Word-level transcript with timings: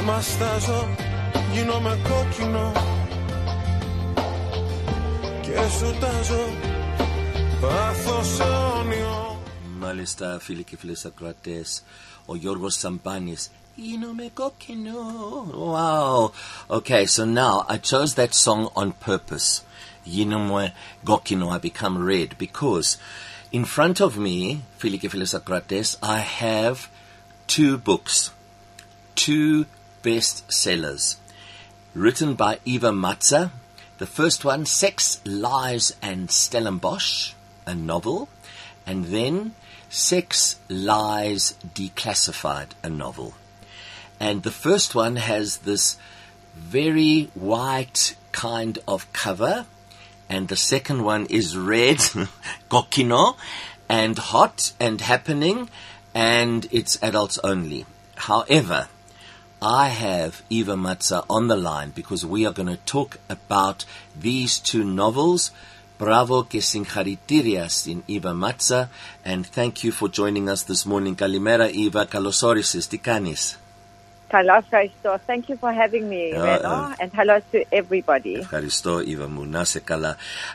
Άμα 0.00 0.20
στάζω 0.20 0.88
γίνομαι 1.52 1.98
κόκκινο 2.08 2.72
Και 5.42 5.52
σου 5.78 5.98
τάζω 6.00 6.44
πάθος 7.60 8.40
αιώνιο 8.40 9.26
Μάλιστα, 9.78 10.38
φίλοι 10.40 10.64
και 10.64 10.76
φίλες 10.76 11.04
ακροατές, 11.04 11.82
ο 12.26 12.36
Γιώργος 12.36 12.74
Σαμπάνης. 12.74 13.50
Γίνομαι 13.74 14.30
κόκκινο. 14.34 14.92
Wow. 15.72 16.30
Okay, 16.76 17.06
so 17.06 17.24
now 17.24 17.64
I 17.68 17.76
chose 17.78 18.14
that 18.14 18.34
song 18.34 18.70
on 18.74 18.92
purpose. 19.06 19.62
Γίνομαι 20.02 20.72
κόκκινο, 21.04 21.58
I 21.62 21.66
become 21.66 22.04
red, 22.08 22.28
because 22.38 22.96
in 23.50 23.64
front 23.64 24.00
of 24.00 24.10
me, 24.16 24.58
φίλοι 24.76 24.98
και 24.98 25.08
φίλες 25.08 25.34
ακροατές, 25.34 25.98
I 26.02 26.42
have 26.42 26.76
two 27.46 27.78
books, 27.86 28.30
two 29.14 29.64
bestsellers, 30.03 31.17
written 31.93 32.35
by 32.35 32.59
Eva 32.65 32.91
Mazza. 32.91 33.51
The 33.97 34.07
first 34.07 34.43
one, 34.43 34.65
Sex, 34.65 35.21
Lies 35.25 35.95
and 36.01 36.31
Stellenbosch, 36.31 37.33
a 37.65 37.75
novel, 37.75 38.29
and 38.85 39.05
then 39.05 39.53
Sex, 39.89 40.57
Lies, 40.69 41.55
Declassified, 41.75 42.69
a 42.83 42.89
novel. 42.89 43.33
And 44.19 44.43
the 44.43 44.51
first 44.51 44.95
one 44.95 45.17
has 45.17 45.57
this 45.57 45.97
very 46.55 47.29
white 47.33 48.15
kind 48.31 48.79
of 48.87 49.11
cover, 49.13 49.65
and 50.29 50.47
the 50.47 50.55
second 50.55 51.03
one 51.03 51.25
is 51.27 51.57
red, 51.57 51.97
kokino, 52.69 53.35
and 53.89 54.17
hot 54.17 54.71
and 54.79 55.01
happening, 55.01 55.69
and 56.13 56.67
it's 56.71 56.97
adults 57.03 57.37
only. 57.43 57.85
However, 58.15 58.87
I 59.63 59.89
have 59.89 60.41
Eva 60.49 60.73
Mazza 60.73 61.23
on 61.29 61.47
the 61.47 61.55
line 61.55 61.91
because 61.91 62.25
we 62.25 62.47
are 62.47 62.51
going 62.51 62.67
to 62.67 62.77
talk 62.77 63.19
about 63.29 63.85
these 64.19 64.57
two 64.57 64.83
novels. 64.83 65.51
Bravo 65.99 66.41
que 66.41 66.61
sincharitirias 66.61 67.87
in 67.87 68.03
Eva 68.07 68.29
Mazza, 68.29 68.89
and 69.23 69.45
thank 69.45 69.83
you 69.83 69.91
for 69.91 70.09
joining 70.09 70.49
us 70.49 70.63
this 70.63 70.83
morning. 70.83 71.15
Kalimera 71.15 71.69
Eva 71.69 72.07
Kalosorisis 72.07 72.89
Tikanis. 72.89 73.57
Tala 74.31 74.63
Christo. 74.63 75.17
Thank 75.27 75.49
you 75.49 75.57
for 75.57 75.73
having 75.73 76.07
me, 76.07 76.31
uh, 76.31 76.95
and 77.01 77.11
hello 77.13 77.41
to 77.51 77.65
everybody. 77.69 78.41
Christo, 78.45 79.03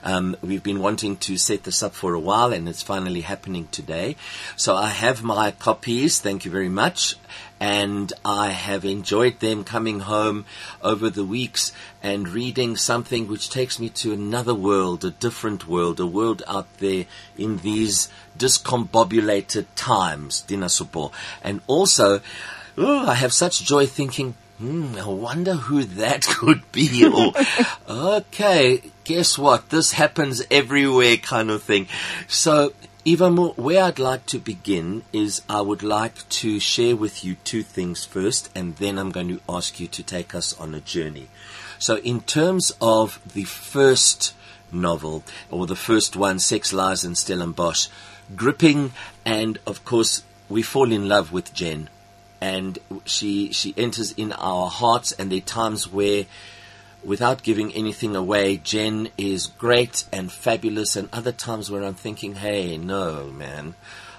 Um, 0.02 0.36
we've 0.40 0.62
been 0.62 0.80
wanting 0.80 1.18
to 1.18 1.36
set 1.36 1.64
this 1.64 1.82
up 1.82 1.94
for 1.94 2.14
a 2.14 2.18
while, 2.18 2.54
and 2.54 2.70
it's 2.70 2.82
finally 2.82 3.20
happening 3.20 3.68
today. 3.70 4.16
So 4.56 4.74
I 4.74 4.88
have 4.88 5.22
my 5.22 5.50
copies. 5.50 6.20
Thank 6.20 6.46
you 6.46 6.50
very 6.50 6.70
much. 6.70 7.16
And 7.60 8.12
I 8.24 8.48
have 8.48 8.84
enjoyed 8.86 9.40
them 9.40 9.64
coming 9.64 10.00
home 10.00 10.46
over 10.82 11.10
the 11.10 11.24
weeks 11.24 11.72
and 12.02 12.28
reading 12.28 12.76
something 12.76 13.28
which 13.28 13.50
takes 13.50 13.78
me 13.78 13.90
to 13.90 14.12
another 14.12 14.54
world, 14.54 15.04
a 15.04 15.10
different 15.10 15.68
world, 15.68 16.00
a 16.00 16.06
world 16.06 16.42
out 16.46 16.68
there 16.78 17.04
in 17.36 17.58
these 17.58 18.08
discombobulated 18.38 19.66
times, 19.74 20.44
Dinasupo. 20.46 21.12
And 21.42 21.60
also, 21.66 22.20
oh, 22.78 23.06
I 23.06 23.14
have 23.14 23.32
such 23.32 23.62
joy 23.62 23.86
thinking, 23.86 24.34
Hmm, 24.58 24.94
I 24.96 25.06
wonder 25.06 25.54
who 25.54 25.84
that 25.84 26.22
could 26.26 26.62
be. 26.72 27.04
Or, 27.06 27.34
okay, 27.88 28.80
guess 29.04 29.36
what? 29.36 29.68
This 29.68 29.92
happens 29.92 30.42
everywhere 30.50 31.18
kind 31.18 31.50
of 31.50 31.62
thing. 31.62 31.88
So, 32.26 32.72
even 33.04 33.34
Mo- 33.34 33.52
where 33.56 33.84
I'd 33.84 33.98
like 33.98 34.24
to 34.26 34.38
begin 34.38 35.02
is 35.12 35.42
I 35.46 35.60
would 35.60 35.82
like 35.82 36.26
to 36.40 36.58
share 36.58 36.96
with 36.96 37.22
you 37.22 37.36
two 37.44 37.62
things 37.62 38.06
first, 38.06 38.48
and 38.54 38.76
then 38.76 38.98
I'm 38.98 39.10
going 39.10 39.28
to 39.28 39.40
ask 39.46 39.78
you 39.78 39.88
to 39.88 40.02
take 40.02 40.34
us 40.34 40.58
on 40.58 40.74
a 40.74 40.80
journey. 40.80 41.28
So, 41.78 41.98
in 41.98 42.22
terms 42.22 42.72
of 42.80 43.20
the 43.34 43.44
first 43.44 44.32
novel, 44.72 45.22
or 45.50 45.66
the 45.66 45.76
first 45.76 46.16
one, 46.16 46.38
Sex, 46.38 46.72
Lies, 46.72 47.04
and 47.04 47.18
Stellenbosch, 47.18 47.88
gripping, 48.34 48.92
and 49.22 49.58
of 49.66 49.84
course, 49.84 50.22
we 50.48 50.62
fall 50.62 50.90
in 50.90 51.08
love 51.08 51.30
with 51.30 51.52
Jen 51.52 51.90
and 52.46 52.78
she 53.04 53.52
she 53.52 53.74
enters 53.76 54.12
in 54.12 54.32
our 54.32 54.68
hearts 54.68 55.10
and 55.12 55.32
there 55.32 55.38
are 55.38 55.52
times 55.60 55.92
where 55.92 56.24
without 57.02 57.42
giving 57.42 57.72
anything 57.72 58.14
away 58.14 58.56
jen 58.56 59.08
is 59.18 59.48
great 59.48 60.04
and 60.12 60.30
fabulous 60.30 60.94
and 60.94 61.08
other 61.12 61.32
times 61.32 61.70
where 61.70 61.82
i'm 61.82 61.94
thinking 62.06 62.36
hey 62.36 62.76
no 62.76 63.26
man. 63.26 63.74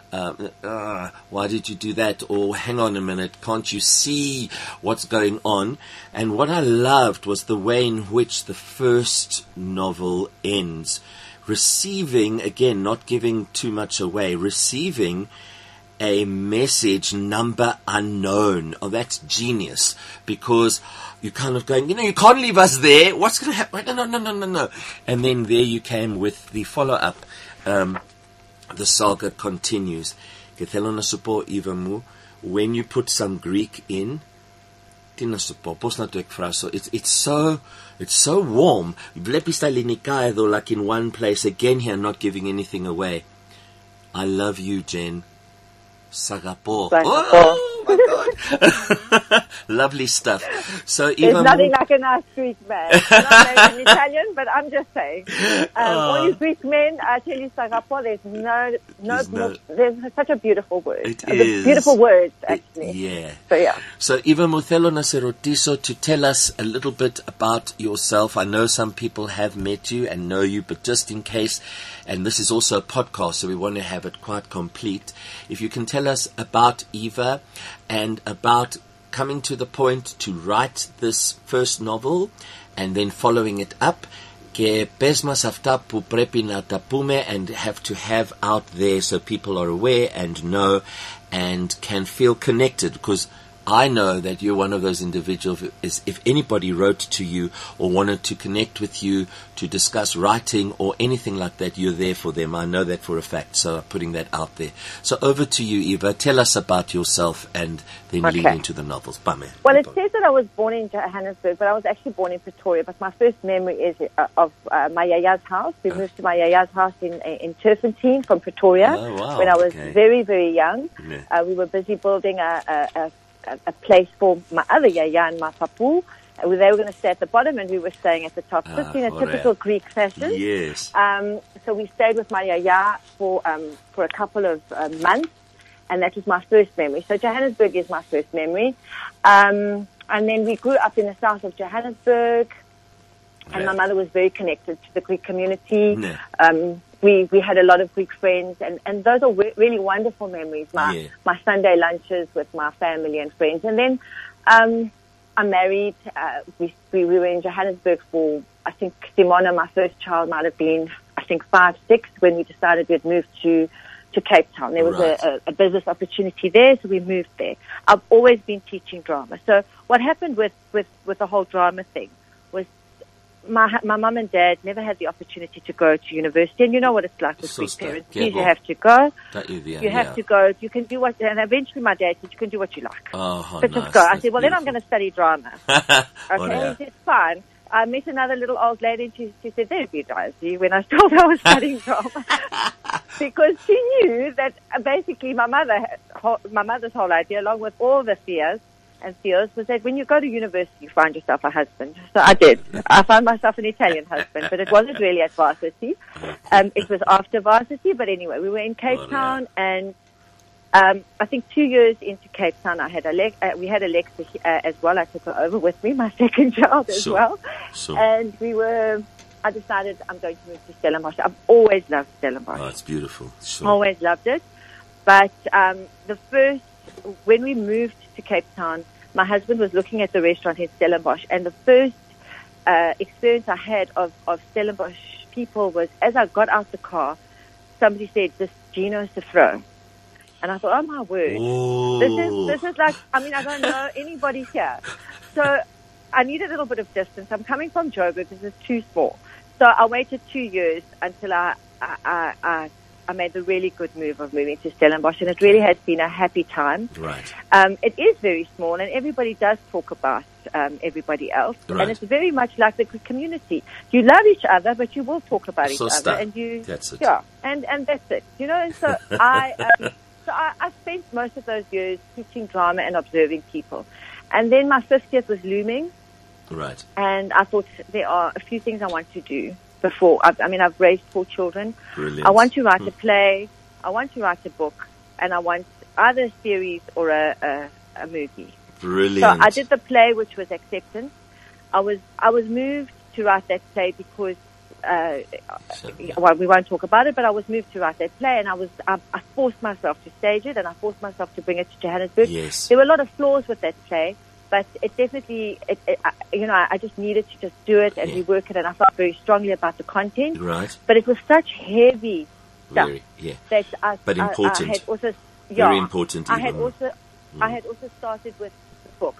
Um, 0.10 0.52
uh, 0.64 1.10
why 1.30 1.48
did 1.48 1.68
you 1.68 1.76
do 1.76 1.92
that? 1.96 2.24
Or 2.30 2.56
hang 2.56 2.80
on 2.80 2.96
a 2.96 3.02
minute 3.02 3.42
can't 3.42 3.70
you 3.74 3.82
see 3.82 4.50
what's 4.80 5.04
going 5.04 5.40
on? 5.44 5.78
And 6.14 6.38
what 6.38 6.50
i 6.50 6.62
loved 6.62 7.26
was 7.26 7.44
the 7.44 7.62
way 7.70 7.86
in 7.88 8.04
which 8.18 8.46
the 8.46 8.60
first 8.78 9.46
novel 9.56 10.30
ends. 10.44 11.00
Receiving 11.46 12.42
again 12.42 12.84
not 12.84 13.06
giving 13.06 13.48
too 13.54 13.72
much 13.72 14.02
away 14.02 14.36
receiving 14.36 15.30
a 16.00 16.26
message 16.26 17.14
number 17.14 17.78
unknown. 17.88 18.76
Oh, 18.82 18.90
that's 18.90 19.18
genius 19.20 19.96
because 20.26 20.82
you're 21.22 21.32
kind 21.32 21.56
of 21.56 21.66
going, 21.66 21.90
you 21.90 21.96
know, 21.96 22.04
you 22.04 22.14
can't 22.14 22.40
leave 22.40 22.58
us 22.58 22.78
there. 22.78 23.16
What's 23.16 23.40
going 23.40 23.52
to 23.52 23.58
happen? 23.58 23.86
No, 23.86 23.94
no, 23.94 24.06
no, 24.06 24.18
no, 24.18 24.34
no, 24.34 24.46
no. 24.46 24.70
And 25.06 25.24
then 25.24 25.44
there 25.44 25.62
you 25.62 25.80
came 25.80 26.20
with 26.20 26.52
the 26.52 26.64
follow 26.64 26.94
up. 26.94 27.26
Um, 27.66 28.00
the 28.76 28.86
saga 28.86 29.32
continues. 29.32 30.14
When 32.42 32.76
you 32.76 32.84
put 32.84 33.10
some 33.10 33.38
Greek 33.38 33.84
in, 33.90 34.22
so 35.18 35.26
it's 36.74 36.90
it's 36.94 37.10
so 37.10 37.60
it's 38.00 38.14
so 38.14 38.40
warm. 38.40 38.96
Though, 39.16 40.44
like 40.44 40.72
in 40.72 40.86
one 40.86 41.12
place 41.12 41.44
again 41.46 41.80
here, 41.80 41.98
not 41.98 42.20
giving 42.20 42.48
anything 42.48 42.86
away. 42.86 43.24
I 44.14 44.26
love 44.26 44.60
you, 44.60 44.84
Jen. 44.84 45.24
Sagapo. 46.10 46.90
Sagapo. 46.90 47.38
Oh. 47.38 48.27
Lovely 49.68 50.08
stuff. 50.08 50.44
So 50.88 51.14
There's 51.14 51.34
nothing 51.44 51.72
like 51.72 51.90
a 51.92 51.98
nice 51.98 52.24
Greek 52.36 52.58
man. 52.68 52.92
Not 53.12 53.74
in 53.74 53.80
Italian, 53.88 54.26
but 54.36 54.48
I'm 54.50 54.72
just 54.72 54.94
saying. 54.94 55.26
Um, 55.76 55.98
all 55.98 56.26
you 56.28 56.34
Greek 56.36 56.64
men, 56.64 56.98
I 57.02 57.20
tell 57.20 57.38
you, 57.38 57.50
Sagapo, 57.58 58.02
there's 58.04 58.20
no, 58.24 58.76
no, 59.02 59.16
There's 59.18 59.30
no- 59.30 59.56
there's 59.68 60.14
such 60.16 60.30
a 60.30 60.36
beautiful 60.36 60.82
word. 60.82 61.06
It 61.06 61.28
Uh, 61.28 61.34
is. 61.34 61.66
Beautiful 61.66 61.98
words, 61.98 62.34
actually. 62.48 62.92
yeah. 62.92 63.32
So 63.50 63.56
yeah. 63.56 63.78
So 64.00 64.22
Eva 64.24 64.46
Muthelo 64.48 64.92
Naserotiso 64.92 65.82
to 65.82 65.96
tell 65.96 66.24
us 66.26 66.52
a 66.58 66.64
little 66.64 66.92
bit 66.92 67.20
about 67.28 67.74
yourself. 67.78 68.38
I 68.38 68.44
know 68.44 68.68
some 68.68 68.94
people 68.94 69.28
have 69.28 69.58
met 69.58 69.92
you 69.92 70.08
and 70.08 70.30
know 70.30 70.42
you, 70.42 70.62
but 70.62 70.84
just 70.84 71.12
in 71.12 71.24
case, 71.24 71.60
and 72.06 72.26
this 72.26 72.40
is 72.40 72.52
also 72.52 72.78
a 72.78 72.82
podcast, 72.82 73.36
so 73.36 73.48
we 73.48 73.56
want 73.56 73.76
to 73.76 73.82
have 73.82 74.06
it 74.06 74.22
quite 74.22 74.50
complete. 74.50 75.12
If 75.50 75.60
you 75.62 75.70
can 75.70 75.86
tell 75.86 76.08
us 76.08 76.30
about 76.38 76.86
Eva 76.94 77.42
and 77.90 78.22
about 78.26 78.78
coming 79.12 79.42
to 79.42 79.56
the 79.56 79.66
point 79.66 80.16
to 80.20 80.34
write 80.34 80.88
this 81.00 81.34
first 81.46 81.82
novel 81.82 82.30
and 82.76 82.96
then 82.96 83.10
following 83.10 83.58
it 83.60 83.74
up 83.82 84.06
ke 84.54 84.90
and 87.32 87.50
have 87.50 87.84
to 87.84 87.96
have 87.96 88.34
out 88.42 88.68
there 88.68 89.02
so 89.02 89.20
people 89.20 89.58
are 89.58 89.70
aware 89.70 90.10
and 90.14 90.44
know 90.44 90.82
and 91.32 91.76
can 91.82 92.06
feel 92.06 92.36
connected 92.36 92.94
because 92.94 93.28
I 93.70 93.90
know 93.90 94.22
that 94.22 94.42
you're 94.42 94.56
one 94.56 94.72
of 94.72 94.82
those 94.82 95.02
individuals. 95.02 95.62
Is 95.82 96.02
if 96.06 96.22
anybody 96.26 96.72
wrote 96.72 97.00
to 97.00 97.26
you 97.26 97.52
or 97.78 97.90
wanted 97.90 98.24
to 98.24 98.36
connect 98.36 98.80
with 98.80 99.04
you 99.04 99.28
to 99.58 99.68
discuss 99.68 100.16
writing 100.16 100.74
or 100.78 100.96
anything 101.02 101.36
like 101.36 101.58
that, 101.58 101.78
you're 101.78 101.92
there 101.92 102.16
for 102.16 102.32
them. 102.32 102.56
I 102.56 102.64
know 102.64 102.86
that 102.86 103.02
for 103.02 103.18
a 103.18 103.22
fact. 103.22 103.58
So 103.58 103.76
I'm 103.78 103.84
putting 103.84 104.14
that 104.14 104.28
out 104.32 104.56
there. 104.56 104.72
So 105.04 105.18
over 105.22 105.44
to 105.44 105.64
you, 105.66 105.82
Eva. 105.82 106.14
Tell 106.14 106.40
us 106.40 106.56
about 106.56 106.94
yourself 106.94 107.50
and 107.54 107.84
then 108.10 108.22
lead 108.22 108.46
into 108.46 108.72
the 108.72 108.84
novels. 108.84 109.18
Bame. 109.18 109.50
Well, 109.64 109.76
it 109.76 109.86
says 109.94 110.14
that 110.14 110.24
I 110.24 110.30
was 110.30 110.48
born 110.48 110.74
in 110.74 110.90
Johannesburg, 110.90 111.58
but 111.58 111.68
I 111.68 111.74
was 111.74 111.86
actually 111.86 112.14
born 112.14 112.32
in 112.32 112.40
Pretoria. 112.40 112.86
But 112.86 113.02
my 113.02 113.12
first 113.12 113.44
memory 113.44 113.76
is 113.76 113.98
uh, 114.18 114.28
of 114.38 114.54
uh, 114.72 114.88
my 114.94 115.04
yaya's 115.04 115.44
house. 115.44 115.74
We 115.84 115.92
moved 115.92 116.16
to 116.16 116.24
my 116.24 116.36
yaya's 116.38 116.70
house 116.72 116.94
in 117.02 117.22
in 117.22 117.54
Turffontein 117.56 118.26
from 118.26 118.40
Pretoria 118.40 118.96
Oh, 118.98 119.14
wow, 119.16 119.38
when 119.38 119.50
I 119.50 119.56
was 119.58 119.76
okay. 119.76 119.92
very 119.92 120.22
very 120.22 120.52
young. 120.52 120.90
Yeah. 121.06 121.22
Uh, 121.30 121.44
we 121.46 121.54
were 121.54 121.66
busy 121.66 121.96
building 121.96 122.40
a, 122.40 122.64
a, 122.68 123.00
a, 123.02 123.12
a 123.46 123.72
place 123.72 124.10
for 124.20 124.42
my 124.52 124.64
other 124.70 124.88
yaya 124.88 125.28
and 125.30 125.40
my 125.40 125.52
papu. 125.52 126.04
Uh, 126.38 126.48
They 126.50 126.70
were 126.72 126.78
going 126.78 126.88
to 126.88 126.94
stay 126.94 127.10
at 127.10 127.20
the 127.20 127.26
bottom, 127.26 127.58
and 127.58 127.70
we 127.70 127.80
were 127.80 127.92
staying 127.92 128.26
at 128.26 128.36
the 128.36 128.44
top, 128.44 128.68
Ah, 128.70 128.76
just 128.78 128.96
in 128.96 129.04
a 129.06 129.12
typical 129.12 129.54
Greek 129.56 129.90
fashion. 129.90 130.32
Yes. 130.36 130.94
Um, 130.94 131.40
so 131.66 131.74
we 131.74 131.88
stayed 131.96 132.16
with 132.16 132.30
my 132.30 132.44
yaya 132.44 133.00
for 133.18 133.42
um, 133.46 133.66
for 133.94 134.04
a 134.04 134.10
couple 134.10 134.46
of 134.46 134.62
uh, 134.72 134.90
months, 135.02 135.30
and 135.90 136.02
that 136.04 136.16
was 136.16 136.28
my 136.28 136.42
first 136.50 136.72
memory. 136.78 137.04
So 137.08 137.18
Johannesburg 137.18 137.76
is 137.76 137.90
my 137.90 138.04
first 138.04 138.34
memory, 138.34 138.76
um, 139.24 139.88
and 140.10 140.30
then 140.30 140.46
we 140.46 140.56
grew 140.56 140.78
up 140.78 140.98
in 140.98 141.06
the 141.08 141.16
south 141.20 141.44
of 141.44 141.56
Johannesburg, 141.58 142.54
and 143.54 143.66
my 143.66 143.74
mother 143.74 143.96
was 143.96 144.10
very 144.10 144.30
connected 144.30 144.78
to 144.84 144.94
the 144.94 145.02
Greek 145.02 145.24
community. 145.24 145.96
Yeah. 146.00 146.18
Um, 146.40 146.82
we 147.02 147.26
we 147.32 147.40
had 147.40 147.58
a 147.58 147.64
lot 147.64 147.82
of 147.82 147.94
Greek 147.96 148.12
friends, 148.14 148.58
and 148.62 148.80
and 148.86 149.04
those 149.04 149.22
are 149.24 149.32
re- 149.32 149.54
really 149.56 149.80
wonderful 149.80 150.28
memories. 150.28 150.68
My 150.74 150.94
Yeah. 150.94 151.08
my 151.26 151.40
Sunday 151.46 151.76
lunches 151.76 152.28
with 152.34 152.52
my 152.54 152.72
family 152.72 153.20
and 153.20 153.32
friends, 153.34 153.64
and 153.64 153.78
then. 153.78 154.00
Um, 154.50 154.92
I'm 155.40 155.52
married. 155.52 155.94
Uh, 156.16 156.40
we, 156.58 156.74
we 156.92 157.06
we 157.06 157.20
were 157.20 157.26
in 157.28 157.44
Johannesburg 157.44 158.02
for 158.12 158.42
I 158.66 158.72
think 158.72 158.94
Simona, 159.16 159.54
my 159.54 159.68
first 159.68 160.00
child, 160.00 160.30
might 160.30 160.46
have 160.46 160.58
been 160.58 160.90
I 161.16 161.24
think 161.26 161.44
five 161.46 161.76
six 161.88 162.10
when 162.22 162.36
we 162.38 162.44
decided 162.44 162.90
we'd 162.90 163.06
move 163.06 163.28
to 163.44 163.70
to 164.14 164.22
Cape 164.22 164.48
Town. 164.56 164.74
There 164.74 164.84
was 164.84 164.98
Right. 164.98 165.20
a, 165.22 165.34
a, 165.36 165.40
a 165.48 165.52
business 165.52 165.88
opportunity 165.88 166.50
there, 166.50 166.76
so 166.82 166.88
we 166.90 167.00
moved 167.02 167.30
there. 167.38 167.56
I've 167.88 168.02
always 168.10 168.40
been 168.42 168.62
teaching 168.62 169.02
drama. 169.02 169.38
So 169.46 169.64
what 169.86 170.02
happened 170.02 170.38
with 170.38 170.54
with 170.72 170.88
with 171.06 171.20
the 171.20 171.28
whole 171.28 171.44
drama 171.44 171.84
thing 171.84 172.10
was 172.52 172.66
my 173.50 173.80
my 173.84 173.96
mum 173.98 174.18
and 174.18 174.32
dad 174.32 174.58
never 174.64 174.82
had 174.82 174.98
the 175.00 175.08
opportunity 175.08 175.60
to 175.62 175.74
go 175.74 175.98
to 175.98 176.16
university, 176.16 176.64
and 176.66 176.74
you 176.74 176.80
know 176.80 176.92
what 176.92 177.06
it's 177.06 177.22
like 177.22 177.42
with 177.42 177.50
So 177.52 177.64
big 177.64 177.78
parents. 177.78 178.16
yeah, 178.16 178.24
You 178.26 178.44
have 178.44 178.64
to 178.66 178.74
go. 178.76 179.12
Yeah, 179.34 179.42
You 179.82 179.90
have 179.90 180.06
yeah. 180.08 180.14
to 180.14 180.24
go. 180.24 180.54
You 180.60 180.70
can 180.70 180.84
do 180.84 181.00
what. 181.00 181.20
And 181.22 181.40
eventually, 181.40 181.82
my 181.82 181.96
dad 181.96 182.16
said, 182.22 182.32
"You 182.32 182.38
can 182.38 182.50
do 182.50 182.60
what 182.60 182.76
you 182.78 182.84
like." 182.84 183.10
Oh, 183.14 183.60
but 183.62 183.72
nice. 183.72 183.82
just 183.84 183.94
go. 183.94 184.02
I 184.02 184.20
said, 184.20 184.32
"Well, 184.34 184.42
then 184.42 184.54
I'm 184.54 184.64
going 184.64 184.80
to 184.82 184.88
study 184.88 185.12
drama." 185.12 185.52
Okay, 185.70 186.06
Oh, 186.30 186.46
yeah. 186.46 186.70
he 186.76 186.84
said, 186.86 186.94
"Fine." 187.06 187.44
I 187.70 187.84
met 187.86 188.08
another 188.08 188.38
little 188.38 188.58
old 188.58 188.82
lady, 188.82 189.06
and 189.06 189.14
she, 189.16 189.34
she 189.44 189.52
said, 189.52 189.68
"There'd 189.70 189.92
be 189.92 190.06
you." 190.42 190.60
When 190.60 190.72
I 190.74 190.82
told 190.94 191.12
her 191.12 191.20
I 191.20 191.26
was 191.28 191.40
studying 191.42 191.80
drama, 191.80 192.26
because 193.20 193.56
she 193.66 193.74
knew 194.02 194.32
that 194.36 194.54
uh, 194.74 194.80
basically 194.80 195.34
my 195.34 195.48
mother, 195.48 195.86
my 196.52 196.64
mother's 196.64 196.94
whole 196.94 197.12
idea, 197.12 197.42
along 197.42 197.60
with 197.60 197.74
all 197.80 198.04
the 198.04 198.16
fears 198.16 198.60
and 199.02 199.16
fears, 199.18 199.50
was 199.56 199.68
that 199.68 199.84
when 199.84 199.96
you 199.98 200.06
go 200.06 200.20
to 200.20 200.26
university, 200.28 200.76
you 200.82 200.90
find 200.90 201.16
yourself 201.16 201.44
a 201.44 201.50
husband. 201.50 201.96
So 202.14 202.20
I 202.20 202.34
did. 202.34 202.60
I 202.88 203.04
found 203.04 203.26
myself 203.26 203.58
an 203.58 203.66
Italian 203.66 204.06
husband, 204.06 204.48
but 204.50 204.60
it 204.60 204.72
wasn't 204.72 205.00
really 205.00 205.22
at 205.22 205.32
varsity. 205.32 205.96
Um, 206.52 206.72
it 206.76 206.90
was 206.90 207.02
after 207.08 207.40
varsity, 207.42 207.94
but 207.94 208.10
anyway, 208.10 208.40
we 208.40 208.50
were 208.50 208.58
in 208.60 208.76
Cape. 208.76 209.00
Town, 209.10 209.48
and 209.56 209.94
um, 210.74 211.04
I 211.20 211.26
think 211.26 211.48
two 211.50 211.62
years 211.64 211.96
into 212.02 212.28
Cape 212.30 212.56
Town, 212.64 212.80
I 212.80 212.90
had 212.90 213.06
Alex, 213.06 213.36
uh, 213.42 213.52
we 213.58 213.68
had 213.68 213.84
Alexa 213.84 214.24
uh, 214.44 214.62
as 214.64 214.76
well. 214.82 214.98
I 215.00 215.06
took 215.06 215.24
her 215.24 215.36
over 215.38 215.58
with 215.60 215.82
me, 215.84 215.94
my 215.94 216.10
second 216.18 216.54
child 216.56 216.90
as 216.90 217.04
Sure. 217.04 217.14
well. 217.14 217.40
Sure. 217.74 217.98
And 217.98 218.38
we 218.40 218.54
were, 218.54 219.02
I 219.44 219.52
decided 219.52 219.98
I'm 220.10 220.20
going 220.20 220.36
to 220.36 220.50
move 220.50 220.68
to 220.68 220.74
Stellenbosch. 220.74 221.20
I've 221.20 221.36
always 221.48 221.84
loved 221.90 222.10
Stellenbosch. 222.18 222.60
Oh, 222.60 222.68
it's 222.68 222.82
beautiful. 222.82 223.32
Always 223.66 224.02
loved 224.02 224.28
it. 224.28 224.42
But 225.06 225.32
um, 225.54 225.86
the 226.08 226.16
first, 226.18 226.64
when 227.24 227.44
we 227.44 227.54
moved 227.54 227.96
to 228.18 228.22
Cape 228.22 228.46
Town, 228.56 228.84
my 229.14 229.24
husband 229.24 229.60
was 229.60 229.74
looking 229.74 230.02
at 230.02 230.12
the 230.12 230.22
restaurant 230.22 230.60
in 230.60 230.70
Stellenbosch, 230.76 231.26
and 231.30 231.46
the 231.46 231.52
first 231.52 231.96
uh, 232.68 232.94
experience 233.00 233.48
I 233.48 233.56
had 233.56 233.90
of, 233.96 234.12
of 234.28 234.42
Stellenbosch 234.52 235.26
people 235.32 235.72
was 235.72 235.88
as 236.02 236.16
I 236.16 236.26
got 236.26 236.50
out 236.50 236.70
the 236.72 236.78
car, 236.78 237.18
somebody 237.80 238.12
said, 238.14 238.34
"This 238.38 238.52
Gino 238.74 239.08
Safro," 239.08 239.64
and 240.42 240.52
I 240.52 240.58
thought, 240.58 240.78
"Oh 240.78 240.86
my 240.86 241.02
word!" 241.02 241.38
Ooh. 241.38 242.00
This 242.00 242.12
is 242.12 242.48
this 242.62 242.64
is 242.72 242.78
like 242.78 242.98
I 243.14 243.20
mean 243.22 243.34
I 243.34 243.42
don't 243.42 243.62
know 243.62 243.90
anybody 243.96 244.44
here, 244.52 244.78
so 245.34 245.60
I 246.14 246.24
need 246.24 246.42
a 246.42 246.48
little 246.50 246.66
bit 246.66 246.80
of 246.80 246.94
distance. 246.94 247.32
I'm 247.32 247.44
coming 247.44 247.70
from 247.70 247.92
Joburg. 247.92 248.28
This 248.30 248.44
is 248.44 248.54
too 248.66 248.84
small, 248.92 249.18
so 249.58 249.66
I 249.66 249.86
waited 249.86 250.22
two 250.32 250.40
years 250.40 250.84
until 251.02 251.34
I 251.34 251.56
I 251.82 251.96
I, 252.04 252.34
I, 252.44 252.72
I 253.10 253.14
made 253.14 253.34
the 253.34 253.42
really 253.44 253.70
good 253.70 253.96
move 253.96 254.20
of 254.20 254.34
moving 254.34 254.58
to 254.58 254.72
Stellenbosch, 254.72 255.22
and 255.22 255.30
it 255.30 255.40
really 255.42 255.60
has 255.60 255.78
been 255.86 256.00
a 256.02 256.10
happy 256.10 256.44
time. 256.44 256.90
Right. 256.98 257.34
Um, 257.54 257.78
it 257.82 257.98
is 257.98 258.18
very 258.18 258.50
small, 258.56 258.76
and 258.76 258.90
everybody 258.92 259.34
does 259.34 259.58
talk 259.72 259.92
about 259.92 260.26
um, 260.54 260.80
everybody 260.84 261.32
else, 261.32 261.56
Right. 261.70 261.82
and 261.84 261.92
it's 261.92 262.02
very 262.02 262.32
much 262.32 262.58
like 262.58 262.76
the 262.78 262.86
community. 262.86 263.64
You 263.92 264.02
love 264.02 264.26
each 264.26 264.44
other, 264.44 264.76
but 264.76 264.96
you 264.96 265.04
will 265.04 265.22
talk 265.22 265.48
about 265.48 265.72
each 265.72 265.78
So 265.78 265.88
other, 265.88 266.12
and 266.12 266.36
you 266.36 266.64
That's 266.64 266.92
it. 266.94 267.00
yeah, 267.02 267.22
and 267.44 267.64
and 267.66 267.86
that's 267.88 268.12
it. 268.12 268.24
You 268.40 268.48
know, 268.48 268.56
and 268.58 268.76
so 268.76 268.94
I 269.12 269.54
um, 269.54 269.90
so 270.26 270.32
I, 270.34 270.52
I 270.60 270.72
spent 270.82 271.06
most 271.14 271.38
of 271.38 271.46
those 271.46 271.64
years 271.72 272.00
teaching 272.16 272.48
drama 272.48 272.82
and 272.82 272.96
observing 272.98 273.44
people, 273.54 273.86
and 274.32 274.52
then 274.52 274.68
my 274.68 274.82
fiftieth 274.82 275.30
was 275.30 275.42
looming, 275.46 275.92
Right. 276.52 276.84
and 276.98 277.32
I 277.32 277.46
thought 277.46 277.68
there 277.92 278.10
are 278.10 278.34
a 278.36 278.40
few 278.42 278.60
things 278.60 278.82
I 278.82 278.88
want 278.88 279.12
to 279.14 279.22
do 279.22 279.56
before. 279.82 280.20
I've, 280.24 280.40
I 280.42 280.48
mean, 280.48 280.62
I've 280.62 280.80
raised 280.80 281.04
four 281.10 281.26
children. 281.26 281.74
Brilliant. 281.96 282.28
I 282.28 282.32
want 282.32 282.54
to 282.54 282.64
write 282.64 282.82
Hmm. 282.82 282.88
a 282.88 282.92
play. 282.92 283.50
I 283.84 283.90
want 283.90 284.14
to 284.14 284.22
write 284.22 284.46
a 284.46 284.50
book, 284.50 284.88
and 285.20 285.34
I 285.34 285.40
want 285.40 285.66
either 285.98 286.26
a 286.26 286.32
series 286.44 286.82
or 286.96 287.10
a, 287.10 287.36
a, 287.42 287.70
a 288.04 288.08
movie. 288.08 288.54
Brilliant. 288.82 289.20
So 289.40 289.46
I 289.46 289.50
did 289.50 289.70
the 289.70 289.78
play, 289.78 290.14
which 290.14 290.36
was 290.38 290.52
acceptance. 290.52 291.12
I 291.74 291.80
was 291.82 292.00
I 292.20 292.30
was 292.30 292.46
moved 292.48 292.92
to 293.16 293.24
write 293.24 293.48
that 293.48 293.62
play 293.74 293.94
because 293.98 294.36
uh, 294.84 295.18
well, 296.18 296.36
we 296.36 296.46
won't 296.48 296.68
talk 296.68 296.84
about 296.84 297.08
it, 297.08 297.16
but 297.16 297.26
I 297.26 297.32
was 297.32 297.48
moved 297.50 297.74
to 297.74 297.80
write 297.80 297.98
that 297.98 298.18
play, 298.20 298.38
and 298.40 298.48
I 298.48 298.54
was 298.54 298.70
I, 298.88 299.00
I 299.14 299.20
forced 299.36 299.62
myself 299.62 300.02
to 300.04 300.10
stage 300.20 300.46
it, 300.46 300.58
and 300.58 300.68
I 300.68 300.74
forced 300.74 301.02
myself 301.02 301.34
to 301.36 301.42
bring 301.42 301.58
it 301.58 301.70
to 301.72 301.80
Johannesburg. 301.80 302.30
Yes. 302.30 302.68
There 302.68 302.78
were 302.78 302.84
a 302.84 302.88
lot 302.88 303.00
of 303.00 303.10
flaws 303.12 303.48
with 303.48 303.62
that 303.62 303.76
play, 303.88 304.16
but 304.50 304.66
it 304.82 304.96
definitely, 304.98 305.60
it, 305.68 305.78
it, 305.88 306.00
I, 306.06 306.12
you 306.34 306.48
know, 306.48 306.54
I, 306.54 306.68
I 306.72 306.78
just 306.78 306.98
needed 306.98 307.30
to 307.32 307.38
just 307.42 307.66
do 307.66 307.80
it 307.80 307.98
and 307.98 308.10
Yeah. 308.10 308.24
rework 308.24 308.50
it, 308.50 308.56
and 308.56 308.66
I 308.68 308.74
felt 308.74 308.94
very 308.96 309.14
strongly 309.14 309.52
about 309.52 309.78
the 309.78 309.84
content. 309.84 310.40
Right. 310.40 310.76
But 310.88 310.98
it 310.98 311.06
was 311.08 311.18
such 311.28 311.54
heavy 311.54 312.28
stuff 312.72 312.88
Very. 312.88 313.04
Yeah. 313.20 313.34
that 313.50 313.66
I, 313.84 313.98
But 314.06 314.20
I- 314.20 314.26
I, 314.26 314.28
important. 314.30 314.70
had 314.70 314.82
also, 314.88 315.14
yeah, 315.50 315.68
Very 315.68 315.78
important 315.78 316.30
I 316.30 316.40
had 316.40 316.50
even. 316.50 316.62
also, 316.62 316.92
I 317.42 317.50
had 317.50 317.66
also 317.66 317.90
started 317.98 318.34
with 318.40 318.54
the 318.84 318.90
book, 319.00 319.16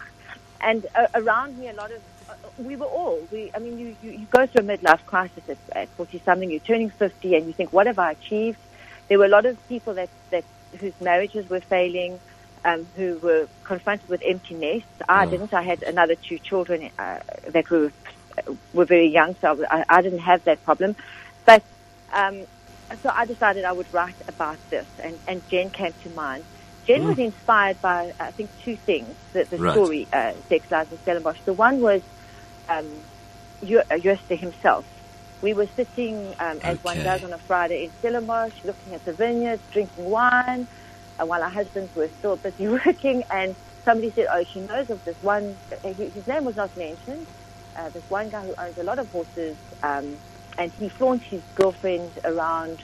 and 0.62 0.86
uh, 0.96 1.08
around 1.16 1.58
me 1.58 1.68
a 1.70 1.74
lot 1.74 1.92
of. 1.92 2.02
Uh, 2.30 2.34
we 2.58 2.76
were 2.76 2.86
all. 2.88 3.20
We. 3.32 3.52
I 3.56 3.60
mean, 3.60 3.78
you, 3.78 3.96
you, 4.04 4.12
you 4.12 4.28
go 4.32 4.46
through 4.46 4.62
a 4.68 4.78
midlife 4.78 5.06
crisis 5.06 5.44
at, 5.48 5.58
at 5.76 5.88
forty 5.90 6.20
something. 6.26 6.50
You're 6.50 6.60
turning 6.72 6.90
fifty, 6.90 7.36
and 7.36 7.46
you 7.48 7.54
think, 7.54 7.72
"What 7.72 7.86
have 7.88 8.00
I 8.00 8.12
achieved?" 8.12 8.58
There 9.08 9.18
were 9.20 9.26
a 9.26 9.30
lot 9.30 9.46
of 9.46 9.56
people 9.70 9.94
that 9.94 10.10
that 10.32 10.44
whose 10.80 11.00
marriages 11.00 11.50
were 11.50 11.62
failing, 11.62 12.20
um, 12.66 12.88
who 12.96 13.20
were 13.22 13.48
confronted 13.66 14.10
with 14.10 14.22
empty 14.28 14.56
nests. 14.56 14.88
I 15.10 15.26
Mm. 15.26 15.30
didn't. 15.32 15.54
I 15.54 15.64
had 15.64 15.84
another 15.84 16.16
two 16.28 16.40
children 16.40 16.90
uh, 17.00 17.20
that 17.54 17.70
were 17.70 17.92
were 18.74 18.86
very 18.86 19.10
young, 19.10 19.36
so 19.42 19.66
I, 19.70 19.84
I 19.90 20.02
didn't 20.02 20.20
have 20.20 20.44
that 20.46 20.64
problem. 20.64 20.96
But 21.46 21.64
um, 22.14 22.46
so 23.04 23.10
I 23.16 23.26
decided 23.26 23.66
I 23.66 23.74
would 23.74 23.88
write 23.94 24.16
about 24.28 24.60
this, 24.72 24.88
and, 25.04 25.20
and 25.28 25.44
Jen 25.52 25.72
came 25.72 25.94
to 26.04 26.10
mind. 26.10 26.46
Jen 26.88 27.04
was 27.06 27.18
inspired 27.18 27.82
by, 27.82 28.12
I 28.20 28.32
think, 28.32 28.52
two 28.64 28.78
things. 28.86 29.16
The, 29.34 29.46
the 29.50 29.58
Mm. 29.58 29.64
Right. 29.64 29.72
story, 29.74 30.08
uh, 30.14 30.34
Sex, 30.50 30.68
Lies, 30.72 30.88
and 30.92 31.00
Stellenbosch. 31.02 31.40
The 31.46 31.54
one 31.54 31.82
was 31.82 32.02
um, 32.70 33.04
Ju- 33.64 33.82
uh, 33.92 33.98
himself. 34.30 34.86
We 35.42 35.54
were 35.54 35.68
sitting, 35.76 36.34
um, 36.40 36.60
as 36.66 36.78
one 36.84 37.02
does 37.04 37.24
on 37.24 37.34
a 37.34 37.40
Friday 37.48 37.86
in 37.86 37.94
Stellenbosch, 38.00 38.54
looking 38.64 38.94
at 38.96 39.04
the 39.06 39.14
vineyards, 39.14 39.64
drinking 39.72 40.06
wine, 40.06 40.68
while 41.26 41.42
our 41.42 41.50
husbands 41.50 41.94
were 41.96 42.10
still 42.20 42.36
busy 42.38 42.68
working, 42.86 43.24
and 43.32 43.56
somebody 43.86 44.12
said, 44.12 44.28
oh, 44.32 44.44
she 44.54 44.60
knows 44.62 44.90
of 44.90 45.04
this 45.06 45.16
one, 45.22 45.58
uh, 45.84 45.94
his 45.94 46.28
name 46.28 46.46
was 46.46 46.56
not 46.56 46.76
mentioned, 46.78 47.28
uh, 47.76 47.90
this 47.90 48.04
one 48.10 48.30
guy 48.30 48.46
who 48.46 48.54
owns 48.58 48.78
a 48.78 48.84
lot 48.84 49.00
of 49.00 49.10
horses, 49.12 49.56
um, 49.84 50.18
and 50.58 50.72
he 50.74 50.90
flaunts 50.90 51.26
his 51.26 51.42
girlfriend 51.56 52.12
around 52.24 52.82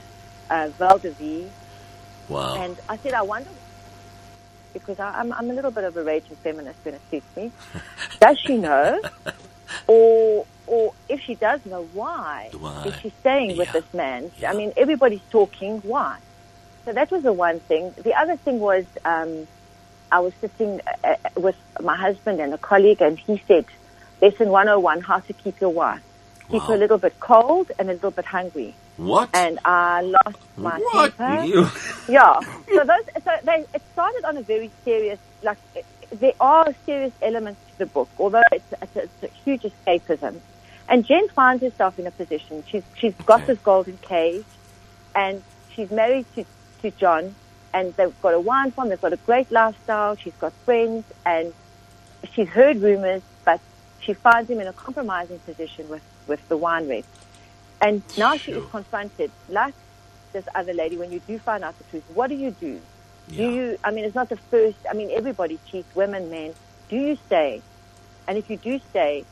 uh, 0.49 0.69
Val 0.77 0.99
de 0.99 1.49
Wow. 2.29 2.55
and 2.63 2.79
I 2.87 2.97
said, 2.97 3.13
I 3.13 3.23
wonder, 3.23 3.49
because 4.73 4.99
I, 4.99 5.09
I'm, 5.19 5.33
I'm 5.33 5.49
a 5.49 5.53
little 5.53 5.71
bit 5.71 5.83
of 5.83 5.97
a 5.97 6.03
raging 6.03 6.37
feminist 6.37 6.77
when 6.83 6.95
it 6.95 7.01
suits 7.11 7.25
me. 7.35 7.51
Does 8.19 8.39
she 8.39 8.57
know? 8.57 9.01
or, 9.87 10.45
or 10.67 10.93
if 11.09 11.21
she 11.21 11.35
does 11.35 11.59
know, 11.65 11.87
why, 11.93 12.49
Why? 12.57 12.83
is 12.85 12.93
she 13.01 13.13
staying 13.19 13.57
with 13.57 13.71
this 13.73 13.83
man? 13.93 14.31
Yeah. 14.39 14.51
I 14.51 14.55
mean, 14.55 14.71
everybody's 14.77 15.21
talking. 15.29 15.79
Why? 15.79 16.17
So 16.85 16.91
that 16.93 17.11
was 17.11 17.23
the 17.23 17.33
one 17.33 17.59
thing. 17.61 17.93
The 18.03 18.13
other 18.13 18.35
thing 18.35 18.59
was, 18.59 18.85
um, 19.05 19.47
I 20.11 20.19
was 20.19 20.33
sitting 20.41 20.81
uh, 21.03 21.07
uh, 21.25 21.29
with 21.37 21.55
my 21.81 21.95
husband 21.95 22.39
and 22.39 22.53
a 22.53 22.57
colleague, 22.57 23.01
and 23.01 23.17
he 23.17 23.41
said, 23.47 23.65
"Lesson 24.21 24.49
101: 24.49 25.01
How 25.01 25.19
to 25.19 25.33
keep 25.33 25.59
your 25.61 25.69
wife. 25.71 26.01
Keep 26.49 26.61
Wow. 26.63 26.67
her 26.67 26.73
a 26.75 26.77
little 26.77 26.97
bit 26.97 27.19
cold 27.19 27.71
and 27.79 27.89
a 27.89 27.93
little 27.93 28.11
bit 28.11 28.25
hungry." 28.25 28.75
what? 28.97 29.27
And 29.33 29.57
I 29.65 30.01
lost 30.01 30.37
my 30.55 30.77
what? 30.77 31.17
temper. 31.17 31.43
You- 31.45 31.67
Yeah. 32.07 32.39
So 32.67 32.83
those, 32.91 33.23
so 33.23 33.31
they, 33.43 33.65
it 33.73 33.81
started 33.93 34.23
on 34.25 34.37
a 34.37 34.41
very 34.43 34.69
serious, 34.83 35.17
like, 35.41 35.57
it, 35.73 35.83
there 36.11 36.33
are 36.39 36.67
serious 36.85 37.11
elements 37.21 37.59
to 37.71 37.77
the 37.79 37.85
book, 37.87 38.07
although 38.19 38.43
it's, 38.51 38.71
it's, 38.83 38.95
a, 38.95 39.03
it's 39.03 39.23
a 39.23 39.27
huge 39.43 39.63
escapism. 39.63 40.39
And 40.89 41.03
Jen 41.05 41.27
finds 41.29 41.63
herself 41.63 41.97
in 41.97 42.05
a 42.05 42.11
position, 42.11 42.63
she's, 42.67 42.83
she's 42.99 43.15
got 43.25 43.47
this 43.47 43.57
golden 43.59 43.97
cage, 43.97 44.45
and 45.15 45.41
she's 45.73 45.89
married 45.89 46.25
to, 46.35 46.45
to 46.83 46.91
John, 46.91 47.33
and 47.73 47.93
they've 47.95 48.13
got 48.21 48.33
a 48.35 48.39
wine 48.39 48.71
farm, 48.71 48.89
they've 48.89 49.01
got 49.01 49.13
a 49.13 49.17
great 49.17 49.51
lifestyle, 49.51 50.15
she's 50.15 50.33
got 50.39 50.53
friends, 50.65 51.03
and 51.25 51.51
she's 52.33 52.47
heard 52.47 52.77
rumors, 52.77 53.23
but 53.43 53.59
she 53.99 54.13
finds 54.13 54.49
him 54.49 54.59
in 54.59 54.67
a 54.67 54.73
compromising 54.73 55.39
position 55.39 55.89
with, 55.89 56.03
with 56.27 56.47
the 56.49 56.57
wine 56.57 56.87
rep. 56.87 57.05
And 57.81 58.03
now 58.17 58.37
she 58.37 58.51
is 58.51 58.63
confronted, 58.69 59.31
like 59.49 59.73
this 60.33 60.45
other 60.55 60.73
lady, 60.73 60.97
when 60.97 61.11
you 61.11 61.19
do 61.25 61.39
find 61.39 61.63
out 61.63 61.77
the 61.77 61.83
truth, 61.85 62.03
what 62.13 62.27
do 62.27 62.35
you 62.35 62.51
do? 62.51 62.79
Yeah. 63.29 63.37
Do 63.37 63.51
you, 63.53 63.77
I 63.83 63.91
mean, 63.91 64.03
it's 64.05 64.15
not 64.15 64.29
the 64.29 64.37
first, 64.37 64.77
I 64.89 64.93
mean, 64.93 65.09
everybody 65.11 65.57
cheats, 65.69 65.93
women, 65.95 66.29
men. 66.29 66.53
Do 66.89 66.95
you 66.97 67.17
stay? 67.25 67.61
And 68.27 68.37
if 68.37 68.49
you 68.49 68.57
do 68.57 68.79
stay, 68.89 69.25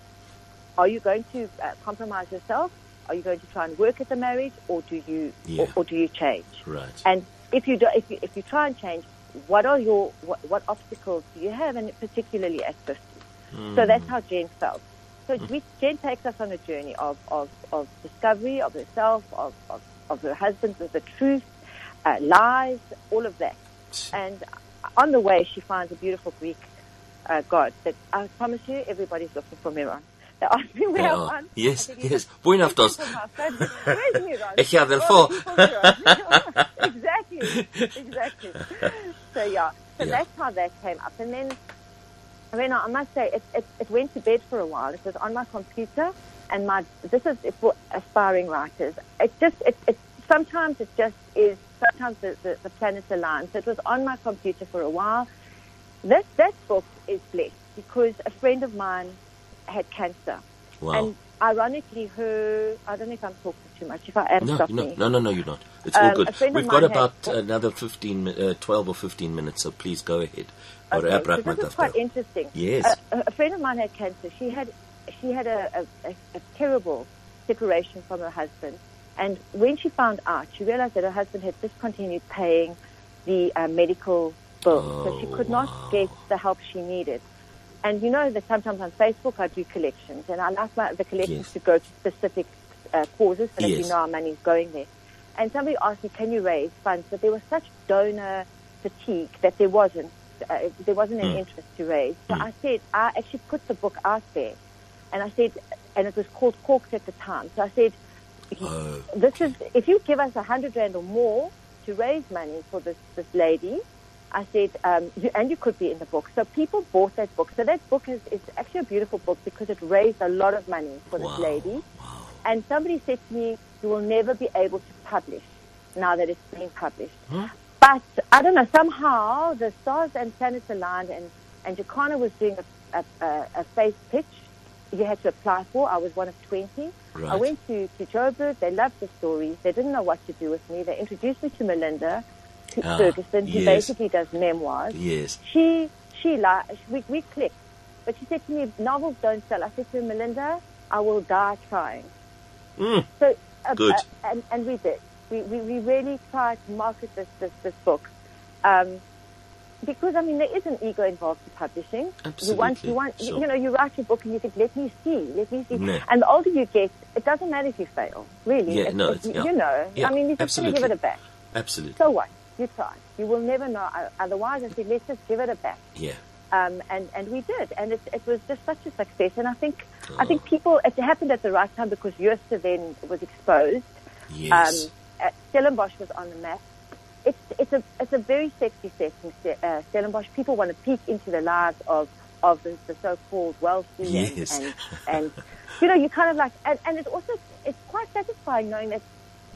are 0.77 0.87
you 0.87 0.99
going 0.99 1.25
to 1.33 1.49
uh, 1.61 1.71
compromise 1.83 2.31
yourself? 2.31 2.71
Are 3.07 3.15
you 3.15 3.21
going 3.21 3.39
to 3.39 3.47
try 3.47 3.65
and 3.65 3.77
work 3.77 3.99
at 3.99 4.09
the 4.09 4.15
marriage, 4.15 4.53
or 4.67 4.81
do 4.83 5.01
you, 5.07 5.33
Yeah. 5.45 5.63
or, 5.63 5.67
or 5.77 5.83
do 5.83 5.95
you 5.95 6.07
change? 6.07 6.45
Right. 6.65 6.89
And 7.05 7.25
if 7.52 7.66
you 7.68 7.76
do, 7.76 7.86
if 7.94 8.10
you 8.10 8.18
if 8.22 8.36
you 8.36 8.42
try 8.42 8.66
and 8.68 8.76
change, 8.78 9.04
what 9.46 9.64
are 9.66 9.78
your 9.78 10.12
what, 10.22 10.38
what 10.48 10.62
obstacles 10.68 11.22
do 11.34 11.40
you 11.40 11.50
have, 11.50 11.76
and 11.76 11.86
particularly 12.00 12.62
at 12.64 12.74
50? 12.86 13.02
So 13.76 13.86
that's 13.86 14.06
how 14.08 14.20
Jen 14.20 14.48
felt. 14.60 14.80
So 15.26 15.36
we, 15.50 15.62
Jen 15.80 15.96
takes 15.98 16.24
us 16.26 16.34
on 16.40 16.52
a 16.52 16.58
journey 16.58 16.94
of, 16.96 17.16
of, 17.28 17.48
of 17.72 17.88
discovery 18.02 18.60
of 18.60 18.72
herself, 18.74 19.24
of, 19.32 19.54
of, 19.70 19.80
of 20.10 20.20
her 20.22 20.34
husband, 20.34 20.74
of 20.80 20.92
the 20.92 21.00
truth, 21.18 21.42
uh, 22.04 22.16
lies, 22.20 22.78
all 23.10 23.24
of 23.24 23.36
that. 23.38 23.56
And 24.12 24.42
on 24.96 25.10
the 25.12 25.20
way, 25.20 25.44
she 25.52 25.60
finds 25.60 25.90
a 25.92 25.96
beautiful 25.96 26.32
Greek 26.40 26.58
uh, 27.30 27.42
god 27.48 27.72
that 27.84 27.94
I 28.12 28.28
promise 28.38 28.60
you, 28.66 28.84
everybody's 28.86 29.34
looking 29.34 29.58
for 29.62 29.70
Miron. 29.70 30.02
They 30.40 30.46
ask 30.46 30.74
me 30.74 30.86
where 30.88 31.12
Oh, 31.12 31.28
I'm 31.28 31.36
on. 31.36 31.44
yes, 31.54 31.88
I 31.90 31.94
said, 31.94 32.10
yes. 32.10 32.26
Πού 32.42 32.52
είναι 32.52 32.64
αυτός? 32.64 32.96
Where's 32.96 34.22
Miron? 34.26 34.52
Έχει 34.54 34.78
αδελφό. 34.78 35.22
Oh, 35.22 35.26
people 35.28 35.56
do. 35.56 35.62
exactly, 36.78 37.09
exactly. 37.95 38.55
So 39.35 39.43
yeah, 39.43 39.71
so 39.99 40.05
Yeah. 40.05 40.11
that's 40.11 40.31
how 40.37 40.51
that 40.51 40.71
came 40.81 40.97
up. 41.05 41.13
And 41.19 41.33
then, 41.33 41.57
I 42.53 42.57
mean, 42.57 42.73
I 42.73 42.87
must 42.87 43.13
say, 43.13 43.29
it, 43.33 43.43
it, 43.53 43.67
it 43.79 43.89
went 43.89 44.13
to 44.13 44.21
bed 44.21 44.41
for 44.49 44.59
a 44.59 44.67
while. 44.67 44.93
It 44.93 45.01
was 45.05 45.15
on 45.21 45.33
my 45.33 45.45
computer, 45.45 46.11
and 46.49 46.67
my 46.67 46.85
this 47.03 47.21
is 47.25 47.37
for 47.59 47.75
aspiring 47.93 48.47
writers. 48.47 48.95
It 49.19 49.33
just 49.41 49.57
it, 49.65 49.77
it 49.87 49.99
sometimes 50.31 50.77
it 50.79 50.89
just 50.97 51.15
is. 51.35 51.57
Sometimes 51.91 52.17
the, 52.21 52.37
the, 52.43 52.57
the 52.63 52.69
planets 52.71 53.07
align. 53.11 53.49
So 53.51 53.59
it 53.59 53.65
was 53.65 53.77
on 53.85 54.05
my 54.05 54.17
computer 54.23 54.67
for 54.71 54.81
a 54.81 54.89
while. 54.89 55.27
This 56.03 56.25
that 56.37 56.53
book 56.67 56.85
is 57.07 57.21
blessed 57.31 57.55
because 57.75 58.15
a 58.25 58.31
friend 58.31 58.63
of 58.63 58.73
mine 58.75 59.19
had 59.67 59.85
cancer. 59.91 60.41
Wow. 60.81 60.93
And 61.07 61.17
ironically, 61.41 62.07
her, 62.07 62.77
I 62.87 62.97
don't 62.97 63.09
know 63.09 63.15
if 63.15 63.23
I'm 63.23 63.35
talking 63.43 63.71
too 63.79 63.87
much. 63.87 64.03
If 64.07 64.17
I 64.17 64.27
am, 64.31 64.47
No, 64.47 64.55
stop 64.55 64.69
no, 64.71 64.83
me. 64.85 64.95
no, 64.97 65.09
no, 65.09 65.19
no, 65.19 65.29
you're 65.31 65.45
not. 65.45 65.63
It's 65.85 65.97
all 65.97 66.05
Um, 66.05 66.13
good. 66.13 66.29
a 66.29 66.31
friend 66.31 66.55
of 66.55 66.61
We've 66.61 66.69
got 66.69 66.83
about 66.83 67.27
another 67.27 67.71
15, 67.71 68.27
uh, 68.27 68.53
12 68.59 68.89
or 68.89 68.95
15 68.95 69.35
minutes, 69.35 69.63
so 69.63 69.71
please 69.71 70.01
go 70.01 70.21
ahead. 70.21 70.45
Okay, 70.93 71.09
so 71.23 71.41
this 71.41 71.59
is 71.59 71.75
quite 71.75 71.95
interesting. 71.95 72.49
Yes. 72.53 72.95
A, 73.11 73.31
friend 73.31 73.53
of 73.53 73.61
mine 73.61 73.77
had 73.77 73.93
cancer. 73.93 74.29
She 74.37 74.49
had 74.49 74.71
she 75.19 75.31
had 75.31 75.47
a, 75.47 75.85
a, 76.05 76.09
a, 76.35 76.39
terrible 76.55 77.07
separation 77.47 78.01
from 78.03 78.19
her 78.19 78.29
husband, 78.29 78.77
and 79.17 79.37
when 79.53 79.77
she 79.77 79.89
found 79.89 80.19
out, 80.27 80.47
she 80.53 80.63
realized 80.63 80.93
that 80.93 81.03
her 81.03 81.11
husband 81.11 81.43
had 81.43 81.59
discontinued 81.61 82.21
paying 82.29 82.75
the 83.25 83.51
uh, 83.55 83.67
medical 83.67 84.33
bill, 84.63 85.03
so 85.05 85.19
she 85.19 85.27
Oh, 85.27 85.35
could 85.35 85.49
not 85.49 85.67
wow. 85.67 85.89
get 85.91 86.09
the 86.29 86.37
help 86.37 86.59
she 86.71 86.81
needed. 86.81 87.21
And 87.83 88.01
you 88.03 88.11
know 88.11 88.29
that 88.29 88.47
sometimes 88.47 88.79
on 88.81 88.91
Facebook 88.91 89.39
I 89.39 89.47
do 89.47 89.63
collections, 89.63 90.29
and 90.29 90.39
I 90.39 90.49
like 90.49 90.75
my, 90.77 90.93
the 90.93 91.03
collections 91.05 91.47
Yes. 91.47 91.53
to 91.53 91.59
go 91.59 91.77
to 91.79 91.85
specific 92.01 92.45
uh, 92.93 93.05
causes 93.17 93.49
so 93.55 93.61
that 93.61 93.69
Yes. 93.69 93.79
you 93.85 93.89
know 93.89 93.95
our 93.95 94.07
money's 94.07 94.37
going 94.43 94.71
there. 94.73 94.85
And 95.37 95.51
somebody 95.51 95.77
asked 95.81 96.03
me, 96.03 96.09
"Can 96.09 96.31
you 96.31 96.41
raise 96.41 96.71
funds?" 96.83 97.07
But 97.09 97.21
there 97.21 97.31
was 97.31 97.41
such 97.49 97.67
donor 97.87 98.47
fatigue 98.81 99.31
that 99.43 99.57
there 99.57 99.69
wasn't 99.69 100.13
uh, 100.49 100.69
there 100.79 100.95
wasn't 100.95 101.21
an 101.21 101.29
Mm. 101.29 101.39
interest 101.39 101.67
to 101.77 101.85
raise. 101.85 102.17
So 102.27 102.35
Mm. 102.35 102.41
I 102.41 102.53
said 102.61 102.81
I 102.93 103.11
actually 103.17 103.41
put 103.47 103.65
the 103.67 103.75
book 103.75 103.95
out 104.05 104.23
there, 104.33 104.55
and 105.11 105.23
I 105.23 105.31
said, 105.35 105.53
and 105.95 106.07
it 106.07 106.15
was 106.15 106.27
called 106.33 106.55
Corked 106.63 106.93
at 106.93 107.05
the 107.05 107.13
time. 107.13 107.51
So 107.55 107.61
I 107.61 107.71
said, 107.75 107.95
Oh, 108.61 109.03
this 109.15 109.33
is 109.39 109.53
if 109.73 109.87
you 109.87 109.99
give 110.05 110.19
us 110.19 110.31
a 110.35 110.43
hundred 110.43 110.75
rand 110.75 110.95
or 110.95 111.03
more 111.03 111.51
to 111.85 111.95
raise 111.95 112.25
money 112.29 112.63
for 112.69 112.81
this 112.81 112.97
this 113.15 113.27
lady. 113.33 113.79
I 114.33 114.47
said, 114.53 114.71
um, 114.85 115.11
you, 115.17 115.29
and 115.35 115.49
you 115.51 115.57
could 115.57 115.77
be 115.77 115.91
in 115.91 115.99
the 115.99 116.05
book. 116.05 116.29
So 116.35 116.45
people 116.45 116.87
bought 116.93 117.13
that 117.17 117.35
book. 117.35 117.49
So 117.57 117.65
that 117.65 117.81
book 117.89 118.05
is, 118.07 118.21
is 118.31 118.41
actually 118.57 118.79
a 118.81 118.85
beautiful 118.85 119.19
book 119.19 119.39
because 119.43 119.69
it 119.69 119.77
raised 119.81 120.21
a 120.21 120.29
lot 120.29 120.53
of 120.53 120.67
money 120.69 121.01
for 121.09 121.19
wow. 121.19 121.27
this 121.27 121.43
lady. 121.43 121.81
Wow. 121.97 122.27
And 122.45 122.63
somebody 122.69 123.03
said 123.05 123.19
to 123.27 123.33
me, 123.33 123.59
you 123.81 123.89
will 123.89 124.01
never 124.01 124.33
be 124.33 124.49
able 124.55 124.79
to 124.79 124.93
publish 125.11 125.43
now 125.95 126.15
that 126.15 126.29
it's 126.29 126.39
being 126.55 126.69
published. 126.69 127.13
Huh? 127.29 127.47
But 127.81 128.01
I 128.31 128.41
don't 128.41 128.55
know, 128.55 128.67
somehow 128.71 129.53
the 129.53 129.71
stars 129.81 130.11
and 130.15 130.35
planets 130.37 130.69
aligned 130.69 131.09
and, 131.09 131.29
and 131.65 131.75
Jacana 131.77 132.17
was 132.17 132.31
doing 132.33 132.57
a, 132.57 132.97
a, 132.99 133.25
a, 133.25 133.47
a 133.61 133.63
face 133.75 133.95
pitch 134.09 134.25
you 134.93 135.03
had 135.05 135.21
to 135.23 135.29
apply 135.29 135.63
for. 135.71 135.89
I 135.89 135.97
was 135.97 136.15
one 136.15 136.27
of 136.27 136.35
20. 136.47 136.91
I 137.25 137.35
went 137.35 137.65
to, 137.67 137.87
to 137.97 138.05
Joburg. 138.05 138.59
They 138.59 138.71
loved 138.71 138.99
the 138.99 139.07
story. 139.19 139.57
They 139.63 139.71
didn't 139.71 139.91
know 139.93 140.01
what 140.01 140.19
to 140.27 140.33
do 140.33 140.49
with 140.49 140.63
me. 140.69 140.83
They 140.83 140.97
introduced 140.99 141.41
me 141.43 141.49
to 141.49 141.63
Melinda 141.63 142.23
to 142.71 142.81
Ah, 142.85 142.97
Ferguson, 142.97 143.47
who 143.47 143.59
yes. 143.59 143.65
basically 143.65 144.09
does 144.09 144.31
memoirs. 144.33 144.93
Yes. 144.95 145.39
She, 145.51 145.89
she, 146.21 146.37
li- 146.37 146.67
we, 146.89 147.03
we 147.07 147.21
clicked. 147.21 147.55
But 148.05 148.15
she 148.17 148.25
said 148.25 148.45
to 148.47 148.51
me, 148.51 148.71
novels 148.79 149.15
don't 149.21 149.47
sell. 149.49 149.63
I 149.63 149.69
said 149.75 149.89
to 149.91 149.97
her, 150.01 150.03
Melinda, 150.07 150.59
I 150.89 150.99
will 150.99 151.21
die 151.21 151.57
trying. 151.69 152.03
Mm. 152.77 153.05
So, 153.19 153.35
uh, 153.65 153.73
Good. 153.75 153.93
uh, 153.93 153.97
and, 154.25 154.43
and 154.51 154.65
we 154.65 154.77
did. 154.77 154.99
We, 155.29 155.41
we, 155.43 155.59
we 155.61 155.79
really 155.79 156.19
tried 156.31 156.57
to 156.65 156.71
market 156.73 157.13
this, 157.15 157.27
this, 157.39 157.51
this 157.63 157.73
book. 157.85 158.09
Um, 158.63 158.99
because, 159.83 160.13
I 160.15 160.21
mean, 160.21 160.37
there 160.37 160.55
is 160.55 160.63
an 160.67 160.77
ego 160.83 161.03
involved 161.03 161.41
in 161.45 161.51
publishing. 161.53 162.13
Absolutely. 162.23 162.47
You 162.53 162.59
want, 162.59 162.83
you 162.83 162.93
want, 162.93 163.19
Sure. 163.19 163.39
you 163.39 163.47
know, 163.47 163.55
you 163.55 163.73
write 163.73 163.97
your 163.97 164.05
book 164.05 164.23
and 164.25 164.33
you 164.33 164.39
think, 164.39 164.55
let 164.55 164.75
me 164.75 164.91
see, 165.03 165.17
let 165.35 165.51
me 165.51 165.65
see. 165.67 165.77
No. 165.77 165.97
And 166.07 166.21
the 166.21 166.27
older 166.27 166.51
you 166.51 166.65
get, 166.67 166.91
it 167.15 167.25
doesn't 167.25 167.49
matter 167.49 167.69
if 167.69 167.79
you 167.79 167.87
fail, 167.87 168.27
really. 168.45 168.73
Yeah, 168.73 168.81
It's- 168.81 168.93
no, 168.93 169.11
it's- 169.13 169.25
yeah. 169.25 169.43
You 169.43 169.53
know, 169.53 169.91
Yeah, 169.95 170.09
I 170.09 170.13
mean, 170.13 170.27
you're 170.27 170.37
just 170.37 170.55
going 170.59 170.71
to 170.71 170.79
give 170.79 170.89
it 170.89 170.93
a 170.93 170.97
back. 170.97 171.19
Absolutely. 171.55 171.95
So 171.97 172.11
what? 172.11 172.29
You 172.59 172.67
try. 172.75 172.93
You 173.17 173.25
will 173.25 173.39
never 173.39 173.67
know. 173.67 173.87
Otherwise, 174.19 174.63
I 174.63 174.69
said, 174.69 174.87
let's 174.87 175.07
just 175.07 175.27
give 175.27 175.39
it 175.39 175.49
a 175.49 175.55
back. 175.55 175.79
Yeah. 175.95 176.13
Um, 176.51 176.81
and, 176.89 177.07
and 177.15 177.31
we 177.31 177.41
did. 177.41 177.71
And 177.77 177.93
it, 177.93 178.01
it 178.11 178.25
was 178.27 178.39
just 178.47 178.63
such 178.65 178.79
a 178.85 178.91
success. 178.91 179.31
And 179.37 179.47
I 179.47 179.53
think, 179.53 179.85
I 180.19 180.23
Oh. 180.23 180.25
think 180.27 180.43
people, 180.43 180.81
it 180.83 180.93
happened 180.99 181.31
at 181.31 181.41
the 181.41 181.51
right 181.51 181.73
time 181.77 181.89
because 181.89 182.13
Jooste 182.15 182.61
then 182.61 182.95
was 183.07 183.21
exposed. 183.23 183.85
Yes. 184.29 184.89
Um, 185.21 185.29
Stellenbosch 185.49 185.97
was 185.99 186.11
on 186.11 186.29
the 186.29 186.35
map. 186.37 186.59
It's, 187.25 187.37
it's, 187.59 187.71
a, 187.71 187.83
it's 187.99 188.11
a 188.13 188.17
very 188.17 188.51
sexy 188.59 188.91
setting, 188.97 189.33
uh, 189.63 189.81
Stellenbosch. 189.89 190.27
People 190.35 190.55
want 190.55 190.69
to 190.71 190.75
peek 190.83 190.99
into 191.07 191.29
the 191.31 191.41
lives 191.41 191.79
of, 191.87 192.09
of 192.43 192.61
the, 192.63 192.75
the 192.87 192.95
so-called 192.95 193.55
wealthy 193.61 194.03
Yes. 194.05 194.57
and, 194.59 194.65
and, 194.65 194.73
and, 195.07 195.31
you 195.81 195.87
know, 195.87 195.93
you 195.93 196.09
kind 196.09 196.31
of 196.31 196.35
like, 196.35 196.51
and, 196.65 196.79
and 196.85 196.97
it's 196.97 197.07
also, 197.07 197.33
it's 197.65 197.77
quite 197.87 198.11
satisfying 198.11 198.69
knowing 198.69 198.89
that 198.89 199.01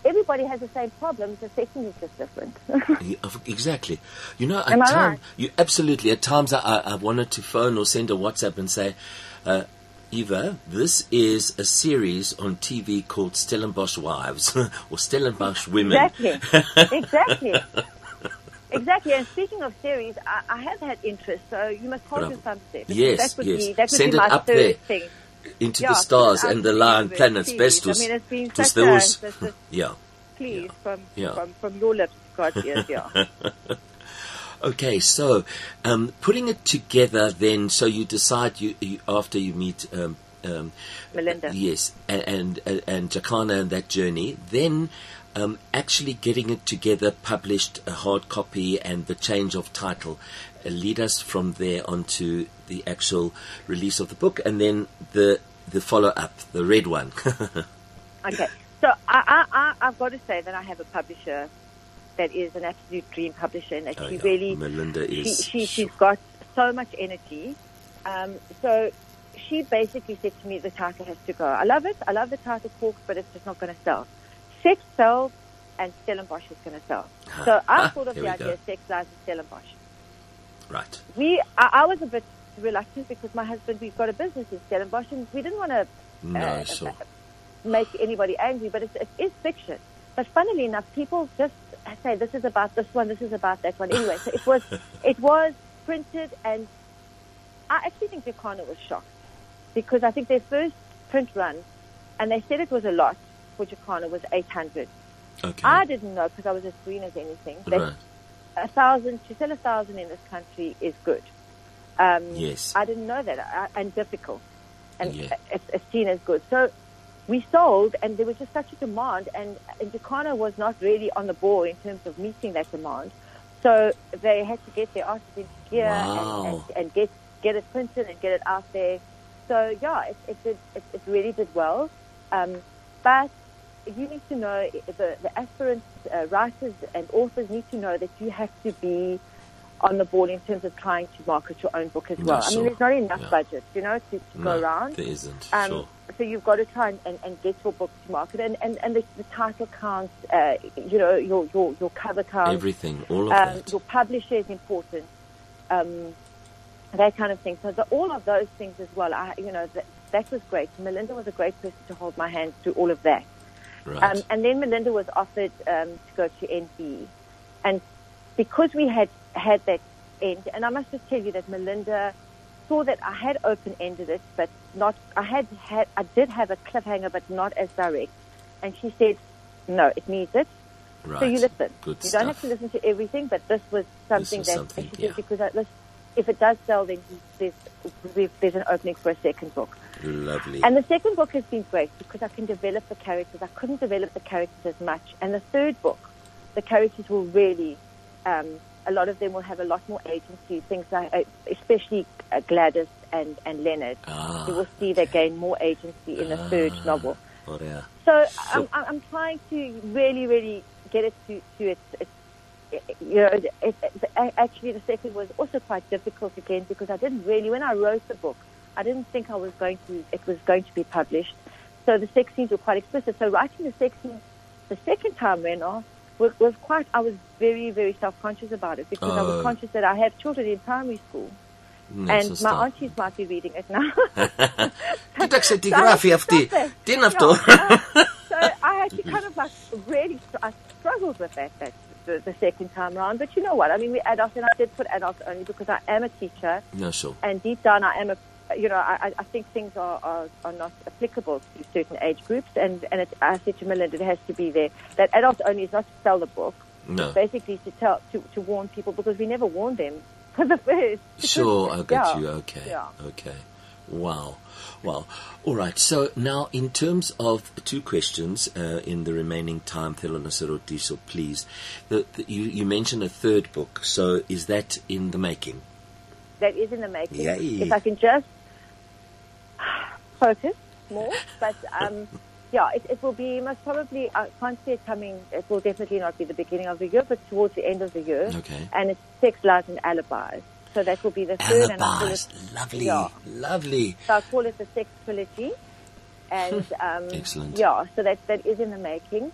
everybody 0.05 0.45
has 0.45 0.59
the 0.59 0.69
same 0.69 0.91
problems. 0.91 1.39
The 1.39 1.50
setting 1.50 1.85
is 1.85 1.93
just 2.00 2.17
different. 2.17 2.55
Exactly. 3.47 4.00
You 4.38 4.47
know, 4.47 4.59
at 4.59 4.67
times, 4.67 4.91
right? 4.91 5.19
you 5.38 5.50
absolutely. 5.57 6.12
At 6.12 6.21
times, 6.21 6.53
I, 6.53 6.59
I 6.59 6.95
wanted 6.95 7.31
to 7.31 7.41
phone 7.41 7.77
or 7.77 7.85
send 7.85 8.12
a 8.12 8.13
WhatsApp 8.13 8.57
and 8.57 8.69
say, 8.69 8.95
uh, 9.45 9.63
Eva, 10.12 10.57
this 10.67 11.07
is 11.12 11.57
a 11.59 11.65
series 11.65 12.38
on 12.39 12.55
TV 12.57 13.05
called 13.07 13.35
Stellenbosch 13.35 13.97
Wives 13.97 14.55
or 14.89 14.97
Stellenbosch 14.97 15.67
Women. 15.67 15.97
Exactly. 15.97 16.97
exactly. 16.97 17.55
Exactly. 18.71 19.13
And 19.13 19.27
speaking 19.27 19.62
of 19.62 19.74
series, 19.81 20.17
I, 20.25 20.41
I 20.50 20.62
have 20.62 20.79
had 20.79 21.00
interest, 21.03 21.43
so 21.50 21.67
you 21.67 21.89
must 21.89 22.03
hold 22.05 22.21
Bravo. 22.21 22.29
your 22.35 22.41
thumbs 22.41 22.62
there. 22.71 22.83
Yes, 22.88 23.33
that 23.33 23.38
would 23.38 23.47
yes. 23.47 23.67
Be, 23.67 23.74
that 23.74 23.81
would 23.83 23.89
Send 23.89 24.12
be 24.12 24.17
it 24.17 24.19
my 24.19 24.29
third 24.29 24.45
there. 24.47 24.74
thing. 24.74 25.03
Into 25.60 25.84
Yeah, 25.84 25.90
the 25.90 25.96
stars 25.96 26.44
and 26.44 26.64
the 26.64 26.74
lion 26.74 27.10
planets. 27.10 27.50
please. 27.52 27.58
Bestus. 27.58 28.00
I 28.00 28.08
mean, 28.08 28.12
it's 28.16 28.25
been 28.28 28.54
such 28.56 28.72
a, 28.72 28.75
those- 28.75 29.24
is- 29.24 29.54
yeah. 29.72 29.92
please, 30.38 30.70
from, 30.84 31.02
Yeah. 31.16 31.34
from, 31.34 31.54
from 31.54 31.78
your 31.80 31.96
lips, 31.96 32.14
God's 32.36 32.66
ears, 32.66 32.86
yeah. 32.90 33.25
Okay, 34.64 35.00
so 35.00 35.44
um, 35.84 36.14
putting 36.22 36.48
it 36.48 36.64
together, 36.66 37.32
then, 37.32 37.70
so 37.70 37.86
you 37.86 38.04
decide 38.06 38.60
you, 38.60 38.74
you 38.82 39.00
after 39.08 39.38
you 39.38 39.54
meet 39.54 39.86
um, 39.94 40.16
um, 40.44 40.72
Melinda. 41.14 41.52
yes, 41.54 41.92
and 42.08 42.60
and, 42.66 42.82
and 42.88 43.12
Jacana 43.12 43.60
and 43.62 43.70
that 43.70 43.90
journey, 43.90 44.38
then 44.50 44.90
um, 45.36 45.60
actually 45.74 46.13
getting 46.13 46.50
it 46.50 46.65
together, 46.65 47.12
published 47.12 47.82
a 47.86 47.92
hard 47.92 48.30
copy, 48.30 48.80
and 48.82 49.06
the 49.08 49.15
change 49.15 49.56
of 49.56 49.72
title, 49.74 50.18
uh, 50.65 50.70
lead 50.70 51.00
us 51.00 51.20
from 51.22 51.54
there 51.54 51.88
onto 51.89 52.48
the 52.68 52.84
actual 52.88 53.34
release 53.68 54.00
of 54.00 54.10
the 54.10 54.15
book, 54.15 54.39
and 54.46 54.60
then 54.62 54.88
the 55.13 55.39
the 55.70 55.82
follow 55.82 56.10
up, 56.15 56.38
the 56.51 56.63
red 56.63 56.88
one. 56.88 57.12
Okay. 58.25 58.48
So 58.82 58.88
I, 59.08 59.24
I, 59.27 59.46
I, 59.51 59.88
I've 59.88 60.00
got 60.00 60.10
to 60.12 60.20
say 60.25 60.42
that 60.42 60.56
I 60.56 60.62
have 60.63 60.80
a 60.80 60.84
publisher 60.86 61.48
that 62.18 62.32
is 62.34 62.56
an 62.56 62.63
absolute 62.65 63.10
dream 63.12 63.34
publisher 63.34 63.75
and 63.75 63.88
that 63.88 64.01
Oh, 64.01 64.10
she 64.10 64.15
yeah. 64.15 64.22
really 64.24 64.56
Melinda 64.56 65.08
she, 65.08 65.22
is 65.22 65.44
she, 65.46 65.60
she's 65.65 65.88
sure. 65.89 65.98
got 65.98 66.20
so 66.56 66.72
much 66.72 66.88
energy. 66.98 67.56
Um, 68.06 68.36
so 68.62 68.92
she 69.38 69.63
basically 69.63 70.18
said 70.22 70.32
to 70.42 70.48
me 70.48 70.58
the 70.60 70.72
title 70.72 71.06
has 71.06 71.18
to 71.27 71.34
go. 71.34 71.46
I 71.46 71.63
love 71.65 71.86
it. 71.86 71.98
I 72.08 72.13
love 72.13 72.30
the 72.30 72.38
title 72.38 72.72
Cork, 72.80 72.96
but 73.06 73.18
it's 73.18 73.32
just 73.34 73.46
not 73.46 73.60
going 73.60 73.74
to 73.74 73.82
sell. 73.84 74.08
Sex 74.65 74.81
sells 74.98 75.31
and 75.77 75.93
Stellenbosch 76.03 76.50
is 76.50 76.57
going 76.65 76.79
to 76.79 76.86
sell. 76.88 77.05
So 77.45 77.62
I 77.67 77.84
Ah, 77.84 77.91
thought 77.93 78.07
of 78.07 78.15
the 78.15 78.27
idea 78.27 78.57
Sex 78.65 78.81
Lies 78.89 79.05
and 79.05 79.17
Stellenbosch. 79.24 79.69
right. 80.69 81.01
We, 81.15 81.39
I, 81.57 81.69
I 81.81 81.86
was 81.86 82.01
a 82.01 82.07
bit 82.07 82.24
reluctant 82.60 83.07
because 83.07 83.34
my 83.36 83.43
husband, 83.43 83.79
we've 83.79 83.95
got 83.95 84.10
a 84.10 84.13
business 84.13 84.48
in 84.51 84.60
Stellenbosch 84.67 85.12
and 85.12 85.27
we 85.34 85.41
didn't 85.43 85.60
want 85.60 85.72
to 85.72 85.86
No, 86.24 86.39
uh, 86.39 86.63
sure. 86.63 86.93
make 87.63 87.89
anybody 88.00 88.36
angry, 88.39 88.69
but 88.69 88.81
it's, 88.81 88.95
it 88.95 89.07
is 89.19 89.31
fiction. 89.43 89.77
But 90.15 90.25
funnily 90.27 90.65
enough, 90.65 90.86
people 90.95 91.29
just 91.38 91.53
say 92.01 92.15
this 92.15 92.34
is 92.34 92.43
about 92.45 92.74
this 92.74 92.88
one, 92.93 93.07
this 93.10 93.22
is 93.22 93.34
about 93.34 93.62
that 93.62 93.77
one. 93.77 93.91
Anyway, 93.91 94.17
so 94.17 94.31
it 94.31 94.45
was 94.48 94.63
it 95.03 95.19
was 95.19 95.53
printed, 95.86 96.31
and 96.43 96.67
I 97.69 97.75
actually 97.86 98.07
think 98.07 98.25
Jacana 98.25 98.63
was 98.63 98.77
shocked 98.79 99.05
because 99.75 100.01
I 100.03 100.12
think 100.12 100.27
their 100.29 100.39
first 100.39 100.74
print 101.10 101.29
run, 101.36 101.57
and 102.19 102.31
they 102.31 102.41
said 102.48 102.62
it 102.62 102.72
was 102.72 102.86
a 102.86 102.91
lot 102.93 103.17
for 103.55 103.65
Jacana 103.65 104.09
was 104.09 104.21
800. 104.31 104.88
Okay. 105.43 105.62
I 105.63 105.85
didn't 105.85 106.15
know 106.15 106.29
because 106.29 106.45
I 106.45 106.51
was 106.51 106.65
as 106.65 106.74
green 106.85 107.03
as 107.03 107.15
anything. 107.17 107.57
That 107.67 107.79
right. 107.81 107.93
a 108.57 108.67
thousand 108.67 109.25
to 109.27 109.35
sell 109.35 109.51
a 109.51 109.55
thousand 109.55 110.00
in 110.00 110.07
this 110.07 110.19
country 110.29 110.75
is 110.79 110.93
good. 111.03 111.24
Um, 112.00 112.24
Yes. 112.35 112.74
I 112.75 112.85
didn't 112.85 113.07
know 113.07 113.21
that, 113.21 113.39
uh, 113.39 113.67
and 113.75 113.93
difficult, 113.95 114.41
and 115.00 115.13
Yeah. 115.13 115.35
it's, 115.51 115.83
seen 115.91 116.07
as 116.07 116.19
good. 116.25 116.41
So 116.50 116.69
we 117.27 117.45
sold, 117.51 117.95
and 118.03 118.17
there 118.17 118.25
was 118.25 118.38
just 118.38 118.51
such 118.53 118.71
a 118.74 118.75
demand, 118.75 119.29
and, 119.33 119.57
and 119.79 119.91
Jacana 119.91 120.35
was 120.35 120.57
not 120.57 120.75
really 120.81 121.09
on 121.12 121.27
the 121.27 121.33
ball 121.33 121.63
in 121.63 121.75
terms 121.77 122.05
of 122.05 122.17
meeting 122.19 122.53
that 122.53 122.69
demand. 122.71 123.12
So 123.63 123.91
they 124.21 124.43
had 124.43 124.63
to 124.65 124.71
get 124.71 124.93
their 124.93 125.05
artists 125.07 125.38
into 125.38 125.50
gear 125.69 125.85
Wow. 125.85 126.43
and, 126.45 126.55
and, 126.55 126.77
and 126.77 126.93
get 126.93 127.09
get 127.41 127.55
it 127.55 127.63
printed 127.71 128.07
and 128.09 128.19
get 128.21 128.31
it 128.33 128.41
out 128.45 128.63
there. 128.74 129.00
So 129.47 129.75
yeah, 129.81 130.05
it, 130.05 130.17
it 130.27 130.43
did. 130.43 130.57
It, 130.75 130.83
it 130.93 131.01
really 131.07 131.31
did 131.31 131.47
well. 131.55 131.89
Um, 132.31 132.62
but 133.03 133.29
you 133.86 134.08
need 134.08 134.22
to 134.30 134.36
know 134.36 134.70
the 134.86 135.18
the 135.22 135.39
aspirants, 135.39 135.86
uh, 136.13 136.27
writers, 136.27 136.74
and 136.94 137.08
authors 137.13 137.50
need 137.50 137.70
to 137.72 137.77
know 137.77 137.98
that 137.98 138.10
you 138.20 138.32
have 138.32 138.50
to 138.63 138.72
be 138.74 139.20
on 139.82 139.98
the 139.98 140.06
ball 140.06 140.25
in 140.30 140.39
terms 140.42 140.63
of 140.63 140.75
trying 140.77 141.06
to 141.08 141.24
market 141.27 141.62
your 141.62 141.70
own 141.75 141.89
book 141.89 142.10
as 142.10 142.18
well. 142.20 142.42
I 142.42 142.50
sure. 142.50 142.58
mean, 142.63 142.65
there's 142.68 142.80
not 142.80 142.94
enough 142.94 143.22
Yeah. 143.22 143.30
budget, 143.30 143.63
you 143.75 143.82
know, 143.82 144.00
to, 144.10 144.20
to 144.20 144.38
go 144.38 144.56
No, 144.56 144.60
around. 144.62 144.96
There 144.96 145.06
isn't. 145.06 145.50
Um, 145.54 145.70
sure. 145.70 145.88
So 146.18 146.24
you've 146.24 146.44
got 146.46 146.56
to 146.56 146.65
try 146.65 146.89
and, 146.89 147.00
and, 147.06 147.20
and 147.24 147.42
get 147.42 147.56
your 147.63 147.74
book 147.74 147.92
to 148.06 148.12
market, 148.12 148.39
and 148.39 148.56
and, 148.62 148.77
and 148.84 148.96
the, 148.96 149.04
the 149.18 149.24
title 149.25 149.68
counts. 149.68 150.13
Uh, 150.32 150.56
you 150.77 150.98
know, 150.98 151.15
your 151.15 151.48
your 151.54 151.75
your 151.80 151.89
cover 151.92 152.24
counts. 152.24 152.54
Everything, 152.54 153.04
all 153.10 153.24
of 153.27 153.32
Um, 153.34 153.56
that. 153.56 153.72
your 153.72 153.82
publisher 153.82 154.36
is 154.36 154.50
important. 154.50 155.06
Um, 155.70 156.13
that 156.94 157.18
kind 157.18 157.32
of 157.34 157.39
thing. 157.42 157.58
So 157.62 157.72
the, 157.72 157.84
all 157.89 158.12
of 158.12 158.24
those 158.24 158.48
things 158.58 158.80
as 158.80 158.88
well. 158.96 159.13
I, 159.13 159.34
you 159.38 159.51
know, 159.51 159.68
that, 159.74 159.86
that 160.12 160.32
was 160.32 160.42
great. 160.50 160.70
Melinda 160.80 161.13
was 161.13 161.27
a 161.27 161.32
great 161.32 161.60
person 161.62 161.77
to 161.89 161.96
hold 161.96 162.18
my 162.18 162.30
hand 162.30 162.54
through 162.63 162.74
all 162.74 162.89
of 162.92 163.01
that. 163.04 163.25
Right. 163.86 164.01
Um, 164.01 164.24
and 164.30 164.44
then 164.44 164.60
Melinda 164.60 164.92
was 164.92 165.06
offered 165.15 165.51
um, 165.68 165.89
to 165.89 166.13
go 166.18 166.27
to 166.27 166.48
NB. 166.48 167.06
And 167.63 167.82
because 168.36 168.74
we 168.74 168.88
had 168.88 169.10
had 169.34 169.65
that 169.65 169.80
end, 170.22 170.48
and 170.54 170.65
I 170.65 170.70
must 170.70 170.92
just 170.92 171.08
tell 171.10 171.22
you 171.22 171.32
that 171.34 171.48
Melinda 171.48 172.13
saw 172.68 172.84
that 172.84 173.00
I 173.04 173.12
had 173.12 173.38
open-ended 173.44 174.10
it, 174.10 174.22
but 174.36 174.50
not, 174.74 174.96
I 175.15 175.22
had 175.22 175.48
had, 175.62 175.88
I 175.96 176.04
did 176.04 176.30
have 176.30 176.50
a 176.50 176.56
cliffhanger, 176.58 177.12
but 177.12 177.30
not 177.30 177.54
as 177.54 177.70
direct. 177.72 178.12
And 178.63 178.75
she 178.75 178.94
said, 178.98 179.18
no, 179.68 179.92
it 179.96 180.08
needs 180.10 180.34
it. 180.34 180.48
right. 181.06 181.20
So 181.20 181.25
you 181.25 181.39
listen. 181.39 181.70
Good 181.82 181.98
you 182.04 182.10
stuff. 182.10 182.22
don't 182.22 182.27
have 182.27 182.42
to 182.42 182.48
listen 182.48 182.70
to 182.70 182.86
everything, 182.86 183.27
but 183.27 183.48
this 183.48 183.62
was 183.72 183.86
something 184.08 184.39
was 184.39 184.48
that 184.48 184.56
something, 184.56 184.92
yeah. 184.98 185.12
because 185.15 185.42
I, 185.42 185.48
listen, 185.48 185.68
if 186.15 186.29
it 186.29 186.39
does 186.39 186.57
sell, 186.67 186.86
then 186.86 187.00
there's, 187.39 187.53
there's 188.39 188.55
an 188.55 188.63
opening 188.69 188.95
for 188.95 189.10
a 189.12 189.15
second 189.17 189.53
book. 189.55 189.77
Lovely. 190.03 190.62
And 190.63 190.75
the 190.77 190.84
second 190.84 191.15
book 191.15 191.31
has 191.31 191.43
been 191.45 191.65
great 191.72 191.89
because 191.98 192.22
I 192.22 192.27
can 192.27 192.45
develop 192.45 192.88
the 192.89 192.95
characters. 192.95 193.41
I 193.41 193.48
couldn't 193.48 193.79
develop 193.79 194.13
the 194.13 194.19
characters 194.19 194.75
as 194.75 194.79
much. 194.86 195.15
And 195.22 195.34
the 195.34 195.39
third 195.39 195.81
book, 195.81 195.98
the 196.53 196.62
characters 196.62 197.10
will 197.10 197.25
really, 197.25 197.77
um, 198.25 198.48
a 198.86 198.91
lot 198.91 199.10
of 199.10 199.19
them 199.19 199.34
will 199.34 199.41
have 199.41 199.60
a 199.60 199.63
lot 199.65 199.81
more 199.89 200.01
agency. 200.05 200.60
Things 200.62 200.86
like, 200.91 201.13
uh, 201.13 201.24
especially 201.50 202.05
uh, 202.31 202.41
Gladys 202.41 202.88
and, 203.12 203.38
and 203.45 203.63
Leonard. 203.63 203.98
Ah, 204.07 204.48
you 204.48 204.53
will 204.55 204.67
see 204.79 204.93
they 204.93 205.05
gain 205.05 205.38
more 205.38 205.57
agency 205.60 206.19
in 206.19 206.29
the 206.29 206.38
third 206.50 206.74
novel. 206.86 207.17
oh, 207.48 207.57
yeah. 207.62 207.81
So 208.05 208.25
Sure. 208.53 208.67
I'm, 208.74 208.86
I'm 208.86 209.01
trying 209.10 209.39
to 209.50 209.81
really, 209.86 210.27
really 210.27 210.63
get 210.91 211.05
it 211.05 211.13
to, 211.27 211.41
to 211.57 211.63
its, 211.72 211.81
its 212.00 212.12
you 213.00 213.15
know, 213.15 213.29
it, 213.62 213.75
it, 213.82 214.34
actually 214.38 214.72
the 214.74 214.82
second 214.88 215.13
was 215.15 215.29
also 215.38 215.60
quite 215.60 215.88
difficult 215.89 216.34
again 216.38 216.65
because 216.67 216.89
I 216.89 216.98
didn't 216.98 217.24
really, 217.25 217.50
when 217.50 217.63
I 217.63 217.74
wrote 217.74 218.08
the 218.08 218.15
book, 218.15 218.38
I 218.77 218.84
didn't 218.84 219.08
think 219.12 219.29
I 219.29 219.36
was 219.36 219.53
going 219.60 219.79
to, 219.88 220.03
it 220.12 220.25
was 220.27 220.38
going 220.46 220.63
to 220.63 220.74
be 220.74 220.84
published. 220.84 221.34
So 221.86 221.98
the 221.98 222.08
sex 222.13 222.34
scenes 222.36 222.51
were 222.51 222.58
quite 222.58 222.77
explicit. 222.77 223.15
So 223.20 223.29
writing 223.29 223.65
the 223.65 223.74
sex 223.79 223.96
scenes 224.01 224.22
the 224.70 224.77
second 224.86 225.13
time 225.15 225.44
when 225.44 225.62
off 225.62 225.84
was, 226.17 226.32
was 226.39 226.53
quite, 226.62 226.88
I 226.94 227.01
was 227.01 227.13
very, 227.39 227.72
very 227.72 227.96
self-conscious 228.00 228.51
about 228.51 228.79
it 228.79 228.88
because 228.89 229.15
I 229.15 229.22
Oh. 229.22 229.25
was 229.27 229.41
conscious 229.41 229.70
that 229.74 229.84
I 229.84 229.96
have 229.96 230.17
children 230.17 230.48
in 230.48 230.60
primary 230.60 231.00
school 231.10 231.29
and 232.10 232.41
my 232.41 232.65
aunties 232.65 232.91
might 232.98 233.15
be 233.15 233.25
reading 233.25 233.53
it 233.55 233.65
now. 233.70 233.91
Dit 235.20 235.34
ek 235.34 235.44
sê 235.48 235.55
die 235.62 235.70
So 235.70 235.75
I 235.77 235.82
graafie 235.86 236.12
had 236.12 236.20
of 236.20 236.25
to 236.27 236.36
die 236.36 236.46
stop 236.48 236.65
it. 236.65 236.72
die 236.86 237.05
af 237.05 237.13
Yeah, 237.13 237.20
toe. 237.20 237.35
uh, 237.48 237.77
so 238.29 238.35
I 238.64 238.74
had 238.81 238.92
to 238.98 239.03
kind 239.03 239.25
of 239.25 239.38
like 239.38 239.51
really, 239.88 240.20
I 240.42 240.51
struggled 240.79 241.20
with 241.20 241.33
that, 241.35 241.51
that 241.59 241.74
the, 242.05 242.22
the 242.24 242.33
second 242.35 242.74
time 242.74 242.98
around. 242.98 243.20
But 243.20 243.35
you 243.35 243.44
know 243.44 243.55
what? 243.55 243.72
I 243.72 243.77
mean, 243.77 243.91
we 243.91 244.00
adults, 244.01 244.35
and 244.35 244.46
I 244.46 244.50
did 244.57 244.75
put 244.77 244.87
adults 244.87 245.22
only 245.27 245.44
because 245.44 245.70
I 245.70 245.79
am 245.87 246.03
a 246.03 246.09
teacher, 246.09 246.61
so. 246.91 247.15
and 247.24 247.41
deep 247.41 247.61
down, 247.63 247.83
I 247.83 247.96
am 247.96 248.09
a, 248.11 248.18
you 248.57 248.70
know, 248.70 248.75
I, 248.75 249.11
I- 249.18 249.24
think 249.24 249.48
things 249.53 249.75
are, 249.75 250.00
are, 250.03 250.29
are 250.46 250.51
not 250.53 250.72
applicable 250.87 251.39
to 251.57 251.63
certain 251.74 251.98
age 252.01 252.24
groups, 252.25 252.50
and 252.55 252.85
and 252.91 253.01
it, 253.01 253.09
I 253.22 253.37
said 253.39 253.57
to 253.59 253.65
Melinda, 253.65 253.96
it 253.96 254.01
has 254.05 254.20
to 254.27 254.33
be 254.33 254.51
there. 254.51 254.70
That 254.98 255.09
adults 255.13 255.41
only 255.46 255.63
is 255.63 255.72
not 255.74 255.85
to 255.85 255.91
sell 256.03 256.20
the 256.20 256.27
book, 256.27 256.55
No. 256.87 257.11
basically 257.11 257.57
to 257.65 257.72
tell 257.72 258.01
to, 258.11 258.24
to 258.33 258.41
warn 258.41 258.68
people 258.70 258.94
because 258.94 259.18
we 259.18 259.25
never 259.25 259.46
warned 259.46 259.77
them 259.77 260.01
for 260.35 260.46
the 260.46 260.57
first. 260.57 261.01
Sure, 261.20 261.72
I 261.72 261.81
got 261.81 262.15
Yeah. 262.15 262.20
you. 262.22 262.27
Okay. 262.39 262.61
Yeah. 262.68 262.87
Okay. 263.07 263.35
Wow. 263.87 264.37
Wow. 264.83 265.05
All 265.43 265.55
right. 265.55 265.77
So 265.77 266.09
now, 266.15 266.50
in 266.51 266.69
terms 266.69 267.11
of 267.19 267.51
two 267.65 267.81
questions 267.81 268.50
uh, 268.55 268.81
in 268.85 269.03
the 269.03 269.13
remaining 269.13 269.61
time, 269.61 269.95
Thelona 269.95 270.27
Serotiso, 270.27 270.98
please. 271.07 271.45
The, 271.89 272.05
the, 272.13 272.25
you, 272.27 272.43
you 272.43 272.65
mentioned 272.65 273.03
a 273.03 273.09
third 273.09 273.51
book. 273.51 273.81
So 273.83 274.21
is 274.29 274.45
that 274.48 274.77
in 274.87 275.11
the 275.11 275.17
making? 275.17 275.61
that 276.39 276.55
is 276.55 276.71
in 276.71 276.81
the 276.81 276.87
making. 276.87 277.21
Yay. 277.21 277.61
If 277.61 277.71
I 277.71 277.79
can 277.79 277.95
just 277.98 278.25
focus 280.19 280.55
more, 280.89 281.13
but 281.39 281.55
um, 281.79 282.07
yeah, 282.51 282.69
it, 282.75 282.85
it 282.89 283.03
will 283.03 283.13
be 283.13 283.41
most 283.41 283.63
probably. 283.63 284.09
I 284.13 284.29
can't 284.39 284.59
see 284.65 284.71
it 284.71 284.85
coming. 284.85 285.19
It 285.31 285.45
will 285.50 285.59
definitely 285.59 286.00
not 286.00 286.17
be 286.17 286.25
the 286.25 286.33
beginning 286.33 286.67
of 286.67 286.79
the 286.79 286.87
year, 286.87 287.03
but 287.07 287.19
towards 287.29 287.55
the 287.55 287.65
end 287.65 287.81
of 287.81 287.93
the 287.93 288.01
year. 288.01 288.31
Okay. 288.35 288.67
And 288.74 288.91
it's 288.91 289.01
sex, 289.21 289.43
lies, 289.43 289.67
and 289.67 289.79
alibis. 289.83 290.43
So 290.75 290.83
that 290.83 291.01
will 291.05 291.11
be 291.11 291.24
the 291.24 291.38
third, 291.38 291.72
and 291.72 291.81
I 291.81 292.00
call 292.00 292.07
it. 292.09 292.27
Lovely. 292.53 292.85
Yeah. 292.85 293.07
Lovely. 293.25 293.96
So 294.07 294.16
I 294.16 294.22
call 294.22 294.46
it 294.46 294.57
the 294.57 294.66
sex 294.75 294.90
trilogy, 295.05 295.51
and 296.29 296.66
um, 296.81 297.07
Excellent. 297.14 297.57
Yeah, 297.57 297.85
so 297.96 298.03
that 298.03 298.20
that 298.27 298.46
is 298.46 298.59
in 298.59 298.72
the 298.72 298.77
making. 298.77 299.31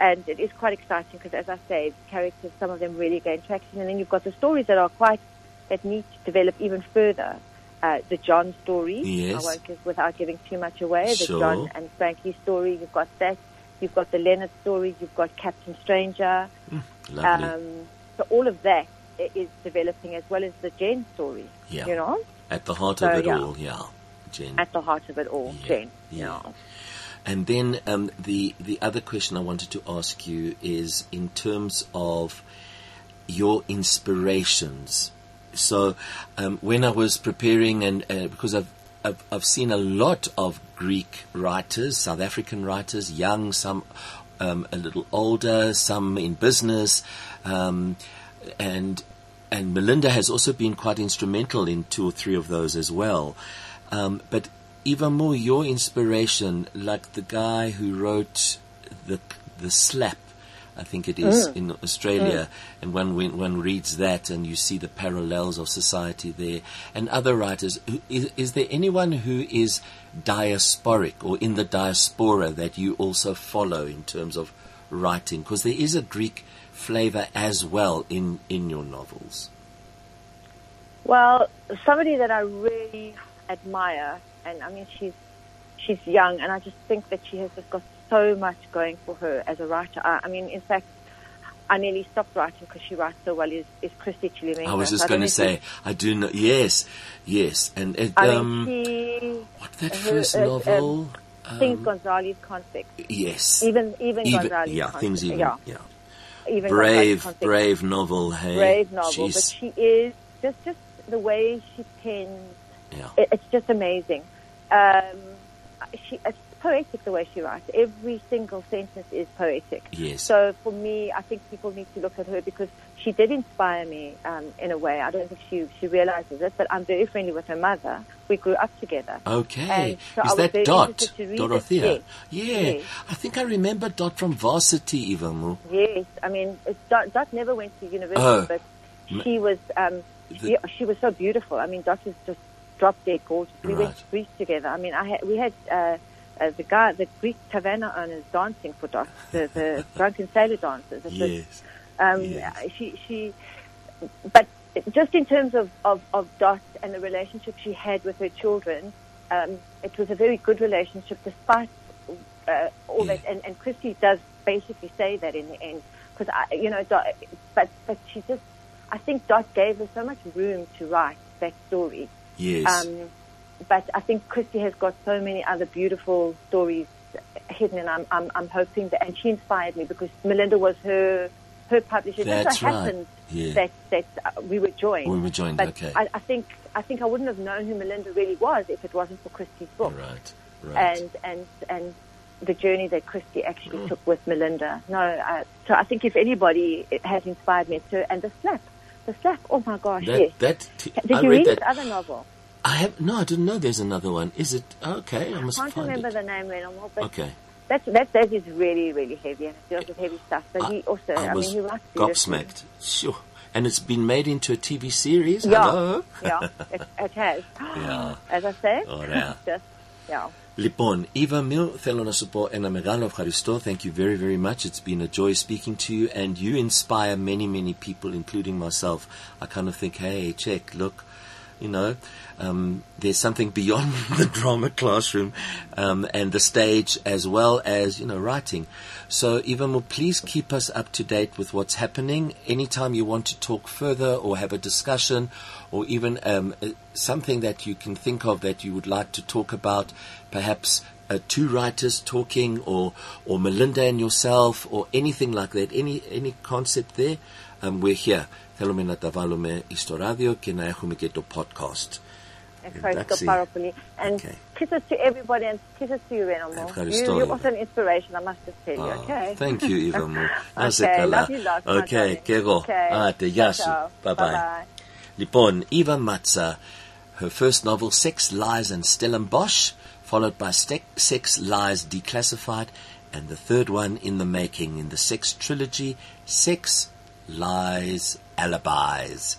And 0.00 0.26
it 0.26 0.40
is 0.40 0.50
quite 0.52 0.72
exciting 0.72 1.20
because, 1.22 1.34
as 1.34 1.48
I 1.50 1.58
say, 1.68 1.90
the 1.90 2.10
characters, 2.10 2.50
some 2.58 2.70
of 2.70 2.80
them 2.80 2.96
really 2.96 3.20
gain 3.20 3.42
traction. 3.42 3.78
And 3.78 3.88
then 3.88 3.98
you've 3.98 4.08
got 4.08 4.24
the 4.24 4.32
stories 4.32 4.66
that 4.68 4.78
are 4.78 4.88
quite, 4.88 5.20
that 5.68 5.84
need 5.84 6.02
to 6.12 6.18
develop 6.24 6.54
even 6.60 6.80
further. 6.80 7.36
Uh, 7.82 7.98
the 8.08 8.16
John 8.16 8.54
story, 8.64 9.00
Yes. 9.02 9.42
I 9.42 9.46
won't 9.46 9.64
give 9.64 9.84
without 9.84 10.16
giving 10.16 10.38
too 10.48 10.56
much 10.58 10.80
away. 10.80 11.08
The 11.10 11.26
Sure. 11.26 11.40
John 11.40 11.70
and 11.74 11.90
Frankie 11.98 12.34
story, 12.42 12.72
you've 12.80 12.92
got 12.92 13.08
that. 13.18 13.36
You've 13.80 13.94
got 13.94 14.10
the 14.10 14.18
Leonard 14.18 14.50
story. 14.62 14.96
You've 14.98 15.14
got 15.14 15.36
Captain 15.36 15.76
Stranger. 15.82 16.48
Lovely. 17.12 17.22
Um, 17.44 17.62
so 18.16 18.26
all 18.30 18.48
of 18.48 18.62
that 18.62 18.86
is 19.18 19.48
developing 19.62 20.14
as 20.14 20.24
well 20.28 20.44
as 20.44 20.52
the 20.60 20.70
Jane 20.70 21.04
story. 21.14 21.46
Yeah. 21.68 21.86
You 21.86 21.96
know, 21.96 22.18
At 22.50 22.64
the 22.64 22.74
heart 22.74 22.98
so, 22.98 23.08
of 23.08 23.18
it 23.18 23.26
yeah. 23.26 23.38
all, 23.38 23.56
yeah. 23.58 23.82
Jen. 24.32 24.58
at 24.58 24.72
the 24.72 24.80
heart 24.80 25.08
of 25.08 25.18
it 25.18 25.26
all, 25.28 25.54
Yeah. 25.66 25.76
Yeah. 25.76 25.86
Yeah. 26.10 26.52
And 27.26 27.46
then 27.46 27.80
um, 27.86 28.10
the 28.18 28.54
the 28.60 28.78
other 28.82 29.00
question 29.00 29.36
I 29.36 29.40
wanted 29.40 29.70
to 29.70 29.82
ask 29.88 30.26
you 30.26 30.56
is 30.62 31.06
in 31.10 31.30
terms 31.30 31.86
of 31.94 32.42
your 33.26 33.62
inspirations. 33.66 35.10
So 35.54 35.96
um, 36.36 36.58
when 36.60 36.84
I 36.84 36.90
was 36.90 37.16
preparing, 37.16 37.82
and 37.82 38.02
uh, 38.10 38.28
because 38.28 38.54
I've, 38.54 38.68
I've 39.02 39.24
I've 39.32 39.44
seen 39.44 39.70
a 39.70 39.78
lot 39.78 40.28
of 40.36 40.60
Greek 40.76 41.24
writers, 41.32 41.96
South 41.96 42.20
African 42.20 42.64
writers, 42.64 43.10
young, 43.10 43.52
some 43.52 43.84
um, 44.40 44.66
a 44.72 44.76
little 44.76 45.06
older, 45.10 45.72
some 45.72 46.18
in 46.18 46.34
business, 46.34 47.02
um, 47.44 47.96
and 48.58 49.02
and 49.50 49.72
Melinda 49.74 50.10
has 50.10 50.28
also 50.30 50.52
been 50.52 50.74
quite 50.74 50.98
instrumental 50.98 51.68
in 51.68 51.84
two 51.84 52.06
or 52.08 52.12
three 52.12 52.34
of 52.34 52.48
those 52.48 52.74
as 52.76 52.90
well. 52.90 53.36
Um, 53.92 54.20
but 54.30 54.48
even 54.84 55.12
more, 55.12 55.36
your 55.36 55.64
inspiration, 55.64 56.66
like 56.74 57.12
the 57.12 57.22
guy 57.22 57.70
who 57.70 57.94
wrote 57.96 58.58
the 59.06 59.20
the 59.58 59.70
slap, 59.70 60.18
I 60.76 60.82
think 60.82 61.06
it 61.08 61.18
is 61.20 61.46
in 61.54 61.70
Australia, 61.82 62.48
and 62.82 62.92
when 62.92 63.14
when 63.14 63.38
one 63.38 63.60
reads 63.60 63.96
that 63.98 64.28
and 64.30 64.44
you 64.46 64.56
see 64.56 64.76
the 64.78 64.88
parallels 64.88 65.56
of 65.58 65.68
society 65.68 66.32
there, 66.32 66.60
and 66.94 67.08
other 67.10 67.36
writers, 67.36 67.78
who- 67.88 68.00
is, 68.08 68.30
is 68.36 68.52
there 68.52 68.66
anyone 68.70 69.12
who 69.12 69.46
is 69.50 69.80
diasporic 70.24 71.14
or 71.22 71.38
in 71.38 71.54
the 71.54 71.64
diaspora 71.64 72.50
that 72.50 72.76
you 72.76 72.94
also 72.98 73.34
follow 73.34 73.86
in 73.86 74.02
terms 74.04 74.36
of 74.36 74.52
writing? 74.94 75.42
Because 75.42 75.62
there 75.62 75.74
is 75.76 75.94
a 75.94 76.02
Greek 76.02 76.44
flavor 76.72 77.26
as 77.34 77.64
well 77.64 78.04
in 78.08 78.40
in 78.48 78.70
your 78.70 78.84
novels. 78.84 79.50
Well, 81.04 81.48
somebody 81.84 82.16
that 82.16 82.30
I 82.30 82.40
really 82.40 83.14
admire, 83.48 84.20
and 84.44 84.62
I 84.62 84.70
mean, 84.70 84.86
she's 84.98 85.12
she's 85.76 86.04
young, 86.06 86.40
and 86.40 86.50
I 86.50 86.58
just 86.60 86.76
think 86.88 87.08
that 87.10 87.20
she 87.24 87.38
has 87.38 87.50
just 87.54 87.68
got 87.70 87.82
so 88.10 88.34
much 88.34 88.56
going 88.72 88.96
for 89.04 89.14
her 89.16 89.42
as 89.46 89.60
a 89.60 89.66
writer. 89.66 90.00
I, 90.04 90.20
I 90.24 90.28
mean, 90.28 90.48
in 90.48 90.60
fact, 90.62 90.86
I 91.68 91.78
nearly 91.78 92.06
stopped 92.12 92.34
writing 92.36 92.60
because 92.60 92.82
she 92.82 92.94
writes 92.94 93.16
so 93.24 93.34
well. 93.34 93.50
Is 93.50 93.66
is 93.82 93.90
Christy 93.98 94.30
Chilimigras? 94.30 94.66
I 94.66 94.74
was 94.74 94.90
just 94.90 95.08
going 95.08 95.20
to 95.20 95.28
say, 95.28 95.60
I 95.84 95.92
do 95.92 96.14
know. 96.14 96.30
Yes, 96.32 96.86
yes, 97.24 97.70
and 97.76 97.98
it, 97.98 98.12
I 98.16 98.28
um, 98.28 98.64
mean, 98.64 98.84
she 98.84 99.46
what 99.58 99.72
that 99.72 99.94
her- 99.94 100.10
first 100.10 100.36
uh, 100.36 100.40
um, 100.40 100.46
novel? 100.46 101.04
things 101.04 101.23
Um, 101.46 101.82
Gonzalez 101.82 102.36
conflict. 102.42 102.88
yes, 103.08 103.62
Even 103.62 103.94
even, 104.00 104.26
even 104.26 104.40
Gonzalez 104.40 104.70
yeah, 104.72 104.84
conflict. 104.84 105.00
things 105.00 105.24
even 105.24 105.38
yeah, 105.38 105.56
yeah, 105.66 105.76
even 106.48 106.70
brave, 106.70 107.26
brave 107.40 107.82
novel. 107.82 108.30
Hey, 108.30 108.56
brave 108.56 108.92
novel, 108.92 109.12
She's- 109.12 109.34
but 109.34 109.58
she 109.58 109.80
is 109.80 110.14
just 110.42 110.56
just 110.64 110.78
the 111.08 111.18
way 111.18 111.60
she 111.76 111.84
pens, 112.02 112.54
Yeah. 112.96 113.08
it, 113.18 113.28
it's 113.32 113.44
just 113.52 113.68
amazing. 113.68 114.22
Um, 114.70 115.18
she, 116.08 116.18
poetic 116.64 117.04
the 117.04 117.12
way 117.12 117.28
she 117.34 117.40
writes. 117.42 117.68
Every 117.74 118.18
single 118.30 118.62
sentence 118.70 119.06
is 119.12 119.26
poetic. 119.36 119.82
Yes. 119.92 120.22
So 120.22 120.54
for 120.62 120.72
me, 120.72 121.12
I 121.12 121.20
think 121.20 121.42
people 121.50 121.70
need 121.72 121.86
to 121.94 122.00
look 122.00 122.18
at 122.18 122.26
her 122.26 122.40
because 122.40 122.70
she 122.96 123.12
did 123.12 123.30
inspire 123.30 123.84
me 123.84 124.14
um, 124.24 124.46
in 124.58 124.70
a 124.70 124.78
way. 124.78 124.96
I 125.00 125.10
don't 125.10 125.28
think 125.28 125.40
she 125.50 125.68
she 125.78 125.86
realizes 125.88 126.40
it, 126.40 126.52
but 126.56 126.66
I'm 126.70 126.84
very 126.86 127.04
friendly 127.04 127.32
with 127.32 127.46
her 127.48 127.56
mother. 127.68 128.02
We 128.28 128.38
grew 128.38 128.54
up 128.54 128.72
together. 128.80 129.20
Okay. 129.26 129.98
So 130.14 130.22
Is 130.24 130.34
that 130.36 130.52
Dot? 130.64 130.88
interested 130.88 131.16
to 131.18 131.22
read 131.26 131.34
it. 131.34 131.36
Dorothea? 131.36 131.84
Yes. 131.92 132.02
Yeah. 132.30 132.60
Yes. 132.60 132.84
I 133.10 133.14
think 133.14 133.36
I 133.36 133.42
remember 133.42 133.88
Dot 133.90 134.16
from 134.16 134.32
Varsity, 134.32 135.14
Ivamu. 135.14 135.58
Yes, 135.70 136.06
I 136.22 136.28
mean, 136.30 136.58
Dot, 136.88 137.12
Dot 137.12 137.28
never 137.34 137.54
went 137.54 137.78
to 137.80 137.86
university, 137.86 138.22
Oh. 138.22 138.46
but 138.48 138.62
she 139.22 139.38
was 139.38 139.58
um, 139.76 140.02
yeah, 140.30 140.56
she 140.78 140.86
was 140.86 140.96
so 141.04 141.10
beautiful. 141.10 141.58
I 141.58 141.66
mean, 141.66 141.82
Dot 141.82 142.00
was 142.06 142.14
just 142.24 142.40
drop 142.78 142.96
dead 143.04 143.20
gorgeous. 143.26 143.52
We 143.62 143.74
went 143.74 143.94
to 143.98 144.04
Greece 144.10 144.32
together. 144.38 144.68
I 144.68 144.78
mean, 144.78 144.94
I 144.94 145.04
had, 145.10 145.20
we 145.28 145.36
had 145.36 145.52
uh, 145.70 145.98
uh, 146.40 146.50
the 146.56 146.62
guy, 146.62 146.92
the 146.92 147.06
Greek 147.20 147.36
taverna 147.52 147.96
owners 147.96 148.24
dancing 148.32 148.72
for 148.74 148.88
Dot, 148.88 149.08
the, 149.32 149.48
the 149.54 149.84
drunken 149.96 150.30
sailor 150.32 150.56
dancers. 150.56 151.02
Yes. 151.06 151.62
um, 151.98 152.22
Yes. 152.22 152.56
She, 152.76 152.98
she, 153.06 153.34
but 154.32 154.46
just 154.90 155.14
in 155.14 155.24
terms 155.24 155.54
of, 155.54 155.70
of, 155.84 156.00
of 156.12 156.28
Dot 156.38 156.60
and 156.82 156.92
the 156.94 157.00
relationship 157.00 157.54
she 157.58 157.72
had 157.72 158.02
with 158.04 158.18
her 158.18 158.28
children, 158.28 158.92
um, 159.30 159.58
it 159.82 159.96
was 159.96 160.10
a 160.10 160.14
very 160.14 160.36
good 160.36 160.60
relationship 160.60 161.18
despite 161.24 161.68
uh, 162.48 162.68
all 162.88 163.06
Yeah. 163.06 163.16
that. 163.16 163.24
And, 163.28 163.40
and 163.44 163.58
Christy 163.58 163.96
does 164.00 164.18
basically 164.44 164.90
say 164.98 165.16
that 165.18 165.34
in 165.34 165.48
the 165.48 165.62
end. 165.62 165.82
Because, 166.16 166.32
you 166.52 166.70
know, 166.70 166.82
Dot, 166.84 167.06
but, 167.54 167.68
but 167.86 167.98
she 168.12 168.22
just, 168.28 168.42
I 168.92 168.98
think 168.98 169.26
Dot 169.26 169.52
gave 169.54 169.78
her 169.78 169.88
so 169.94 170.04
much 170.04 170.18
room 170.34 170.66
to 170.78 170.86
write 170.86 171.16
that 171.40 171.52
story. 171.68 172.08
Yes. 172.36 172.86
Um, 172.86 173.10
but 173.68 173.88
I 173.94 174.00
think 174.00 174.28
Christy 174.28 174.58
has 174.60 174.74
got 174.74 174.94
so 175.04 175.20
many 175.20 175.44
other 175.44 175.66
beautiful 175.66 176.34
stories 176.48 176.86
hidden, 177.50 177.78
and 177.78 177.88
I'm, 177.88 178.06
I'm, 178.10 178.30
I'm 178.34 178.48
hoping 178.48 178.88
that. 178.90 179.04
And 179.06 179.16
she 179.16 179.30
inspired 179.30 179.76
me 179.76 179.84
because 179.84 180.10
Melinda 180.24 180.58
was 180.58 180.76
her 180.84 181.30
her 181.70 181.80
publisher. 181.80 182.24
That's 182.24 182.58
so 182.60 182.66
right. 182.66 182.74
happened 182.74 183.06
Yeah. 183.30 183.52
that 183.54 183.70
that 183.90 184.04
uh, 184.24 184.40
we 184.42 184.58
were 184.58 184.68
joined. 184.70 185.10
We 185.10 185.18
were 185.20 185.30
joined, 185.30 185.56
But 185.56 185.68
okay. 185.68 185.92
I, 185.96 186.08
I 186.14 186.18
think 186.18 186.46
I 186.74 186.82
think 186.82 187.00
I 187.02 187.06
wouldn't 187.06 187.28
have 187.28 187.38
known 187.38 187.66
who 187.66 187.74
Melinda 187.74 188.12
really 188.12 188.36
was 188.36 188.66
if 188.68 188.84
it 188.84 188.92
wasn't 188.94 189.20
for 189.22 189.28
Christy's 189.30 189.68
book 189.78 189.94
right. 189.98 190.32
Right. 190.62 190.98
and 190.98 191.10
and 191.22 191.46
and 191.68 191.94
the 192.42 192.54
journey 192.54 192.88
that 192.88 193.06
Christy 193.06 193.40
Mm. 193.42 193.48
actually 193.48 193.88
took 193.88 194.04
with 194.06 194.26
Melinda. 194.26 194.82
No, 194.88 194.98
uh, 194.98 195.44
so 195.66 195.74
I 195.74 195.84
think 195.84 196.04
if 196.04 196.16
anybody 196.16 196.86
has 197.04 197.24
inspired 197.26 197.68
me, 197.68 197.76
it's 197.76 197.90
her. 197.92 198.04
And 198.10 198.20
the 198.20 198.30
slap, 198.42 198.60
the 199.06 199.14
slap. 199.22 199.40
Oh 199.48 199.62
my 199.64 199.78
gosh, 199.78 200.04
that, 200.06 200.20
yes. 200.20 200.32
that, 200.40 200.68
t- 200.76 200.92
Did 201.06 201.12
I 201.12 201.20
you 201.22 201.30
read 201.30 201.46
read 201.46 201.58
that. 201.58 201.68
other 201.70 201.84
novel? 201.84 202.26
I 202.63 202.75
have 202.83 202.99
no, 202.99 203.15
I 203.17 203.23
didn't 203.23 203.45
know 203.45 203.57
there's 203.57 203.79
another 203.79 204.11
one. 204.11 204.31
Is 204.35 204.53
it 204.53 204.63
okay? 204.85 205.33
I 205.33 205.37
I 205.37 205.41
must 205.41 205.57
can't 205.57 205.73
find 205.73 205.87
remember 205.87 206.09
it. 206.09 206.13
the 206.13 206.23
name 206.23 206.51
anymore, 206.51 206.89
but 206.93 207.03
Okay, 207.05 207.31
that's, 207.69 207.85
that, 207.85 208.11
that 208.13 208.33
is 208.33 208.45
really, 208.47 208.91
really 208.91 209.15
heavy 209.15 209.45
and 209.47 209.55
it 209.55 209.69
deals 209.69 209.87
with 209.87 209.97
heavy 209.97 210.19
stuff. 210.27 210.43
But 210.53 210.63
he 210.71 210.81
also, 210.81 211.13
I, 211.15 211.27
I 211.27 211.33
was 211.33 211.47
mean, 211.47 211.55
he 211.55 211.61
writes 211.69 211.83
beautifully. 211.93 212.37
gobsmacked. 212.37 212.63
Sure, 212.81 213.17
and 213.53 213.65
it's 213.65 213.79
been 213.79 214.05
made 214.05 214.27
into 214.27 214.51
a 214.53 214.57
TV 214.57 214.91
series. 214.91 215.45
Yeah, 215.45 215.63
Hello. 215.71 216.03
yeah, 216.21 216.49
it, 216.75 216.81
it 216.99 217.11
has. 217.11 217.43
Yeah. 217.59 218.15
As 218.29 218.43
I 218.45 218.51
say, 218.63 218.83
Ωραία. 218.87 219.35
just, 219.45 219.63
yeah. 220.09 220.27
Λοιπόν, 220.57 221.07
Eva 221.15 221.41
Mil, 221.41 221.69
θέλω 221.77 222.03
να 222.03 222.11
σου 222.11 222.27
πω 222.27 222.47
ένα 222.51 222.69
μεγάλο 222.69 223.05
ευχαριστώ. 223.05 223.61
Thank 223.65 223.83
you 223.85 223.91
very, 223.93 224.17
very 224.17 224.37
much. 224.37 224.65
It's 224.65 224.81
been 224.81 224.99
a 225.01 225.07
joy 225.07 225.31
speaking 225.33 225.75
to 225.87 225.93
you, 225.95 226.09
and 226.13 226.37
you 226.37 226.57
inspire 226.57 227.15
many, 227.15 227.47
many 227.47 227.73
people, 227.73 228.13
including 228.13 228.57
myself. 228.59 229.07
I 229.41 229.45
kind 229.45 229.67
of 229.69 229.75
think, 229.77 229.95
hey, 229.95 230.33
check, 230.33 230.73
look, 230.75 231.05
you 231.60 231.68
know, 231.68 231.96
um, 232.38 232.82
there's 232.98 233.18
something 233.18 233.50
beyond 233.50 233.92
the 234.18 234.26
drama 234.26 234.70
classroom 234.70 235.32
um, 235.76 236.06
and 236.12 236.32
the 236.32 236.40
stage, 236.40 236.98
as 237.04 237.26
well 237.26 237.62
as 237.64 238.00
you 238.00 238.06
know, 238.06 238.18
writing. 238.18 238.66
So, 239.08 239.40
Eva 239.44 239.68
Mil, 239.68 239.82
please 239.82 240.20
keep 240.20 240.52
us 240.52 240.70
up 240.70 240.90
to 240.92 241.04
date 241.04 241.38
with 241.38 241.54
what's 241.54 241.76
happening. 241.76 242.34
Anytime 242.46 242.94
you 242.94 243.04
want 243.04 243.26
to 243.26 243.38
talk 243.38 243.68
further 243.68 244.14
or 244.14 244.36
have 244.38 244.52
a 244.52 244.58
discussion, 244.58 245.30
or 245.70 245.84
even 245.86 246.18
um, 246.22 246.54
uh, 246.62 246.68
something 246.94 247.40
that 247.40 247.66
you 247.66 247.74
can 247.74 247.94
think 247.94 248.24
of 248.24 248.40
that 248.40 248.64
you 248.64 248.74
would 248.74 248.86
like 248.86 249.12
to 249.12 249.22
talk 249.22 249.52
about, 249.52 249.92
perhaps 250.30 250.82
uh, 251.10 251.18
two 251.28 251.48
writers 251.48 252.00
talking, 252.00 252.60
or 252.60 252.92
or 253.26 253.38
Melinda 253.38 253.82
and 253.82 254.00
yourself, 254.00 254.66
or 254.70 254.86
anything 254.92 255.32
like 255.32 255.50
that. 255.50 255.72
Any 255.72 256.02
any 256.10 256.34
concept 256.42 256.96
there, 256.96 257.18
um, 257.62 257.80
we're 257.80 257.94
here. 257.94 258.26
Θέλουμε 258.58 258.82
να 258.82 258.96
τα 258.96 259.10
βάλουμε 259.10 259.62
στο 259.74 259.96
ράδιο 259.96 260.34
και 260.34 260.52
να 260.52 260.64
έχουμε 260.64 260.94
και 260.94 261.08
το 261.08 261.24
podcast. 261.34 261.98
Ευχαριστώ 262.74 263.00
Εντάξει. 263.00 263.24
πάρα 263.24 263.44
πολύ. 263.52 263.74
And 263.96 264.14
Okay. 264.14 264.34
kisses 264.58 264.82
to 264.90 264.96
everybody 265.08 265.44
and 265.52 265.58
kisses 265.78 266.00
to 266.08 266.14
you, 266.14 266.24
Renomo. 266.26 266.66
Ευχαριστώ, 266.68 267.12
You, 267.12 267.18
you're 267.18 267.24
Eva. 267.26 267.34
also 267.34 267.48
an 267.48 267.56
inspiration, 267.64 268.10
I 268.14 268.22
must 268.28 268.40
just 268.46 268.58
tell 268.66 268.76
you, 268.76 268.92
Oh, 268.92 269.02
okay? 269.02 269.34
Thank 269.44 269.60
you, 269.62 269.92
Eva 269.92 270.06
μου. 270.08 270.20
Να 270.54 270.70
σε 270.70 270.84
Okay, 270.84 270.96
καλά. 270.96 271.26
love 271.26 271.30
you 271.30 271.38
lots, 271.38 271.74
my 271.74 271.82
Okay, 271.82 271.90
darling. 272.12 272.18
και 272.22 272.34
εγώ. 272.34 272.64
Okay. 272.68 272.96
Άντε, 273.06 273.26
γεια 273.26 273.52
σου. 273.52 273.62
Ciao. 273.62 273.90
Bye 274.04 274.14
bye. 274.14 274.24
Bye-bye. 274.24 274.66
Λοιπόν, 275.16 275.64
Eva 275.72 275.96
Matza, 276.08 276.48
her 277.20 277.30
first 277.40 277.60
novel, 277.64 277.90
Sex, 277.90 278.16
Lies 278.32 278.70
and 278.74 278.84
Stellenbosch, 278.84 279.70
followed 280.10 280.36
by 280.38 280.50
Ste- 280.62 280.88
Sex, 281.10 281.22
Lies 281.52 281.80
Declassified, 281.94 282.68
and 283.14 283.22
the 283.32 283.38
third 283.48 283.68
one 283.82 283.92
in 284.08 284.14
the 284.22 284.28
making 284.40 284.70
in 284.82 284.88
the 284.94 285.00
Sex 285.10 285.22
trilogy, 285.44 285.90
Sex, 286.44 286.88
Lies, 287.44 288.04
Alibis. 288.36 289.38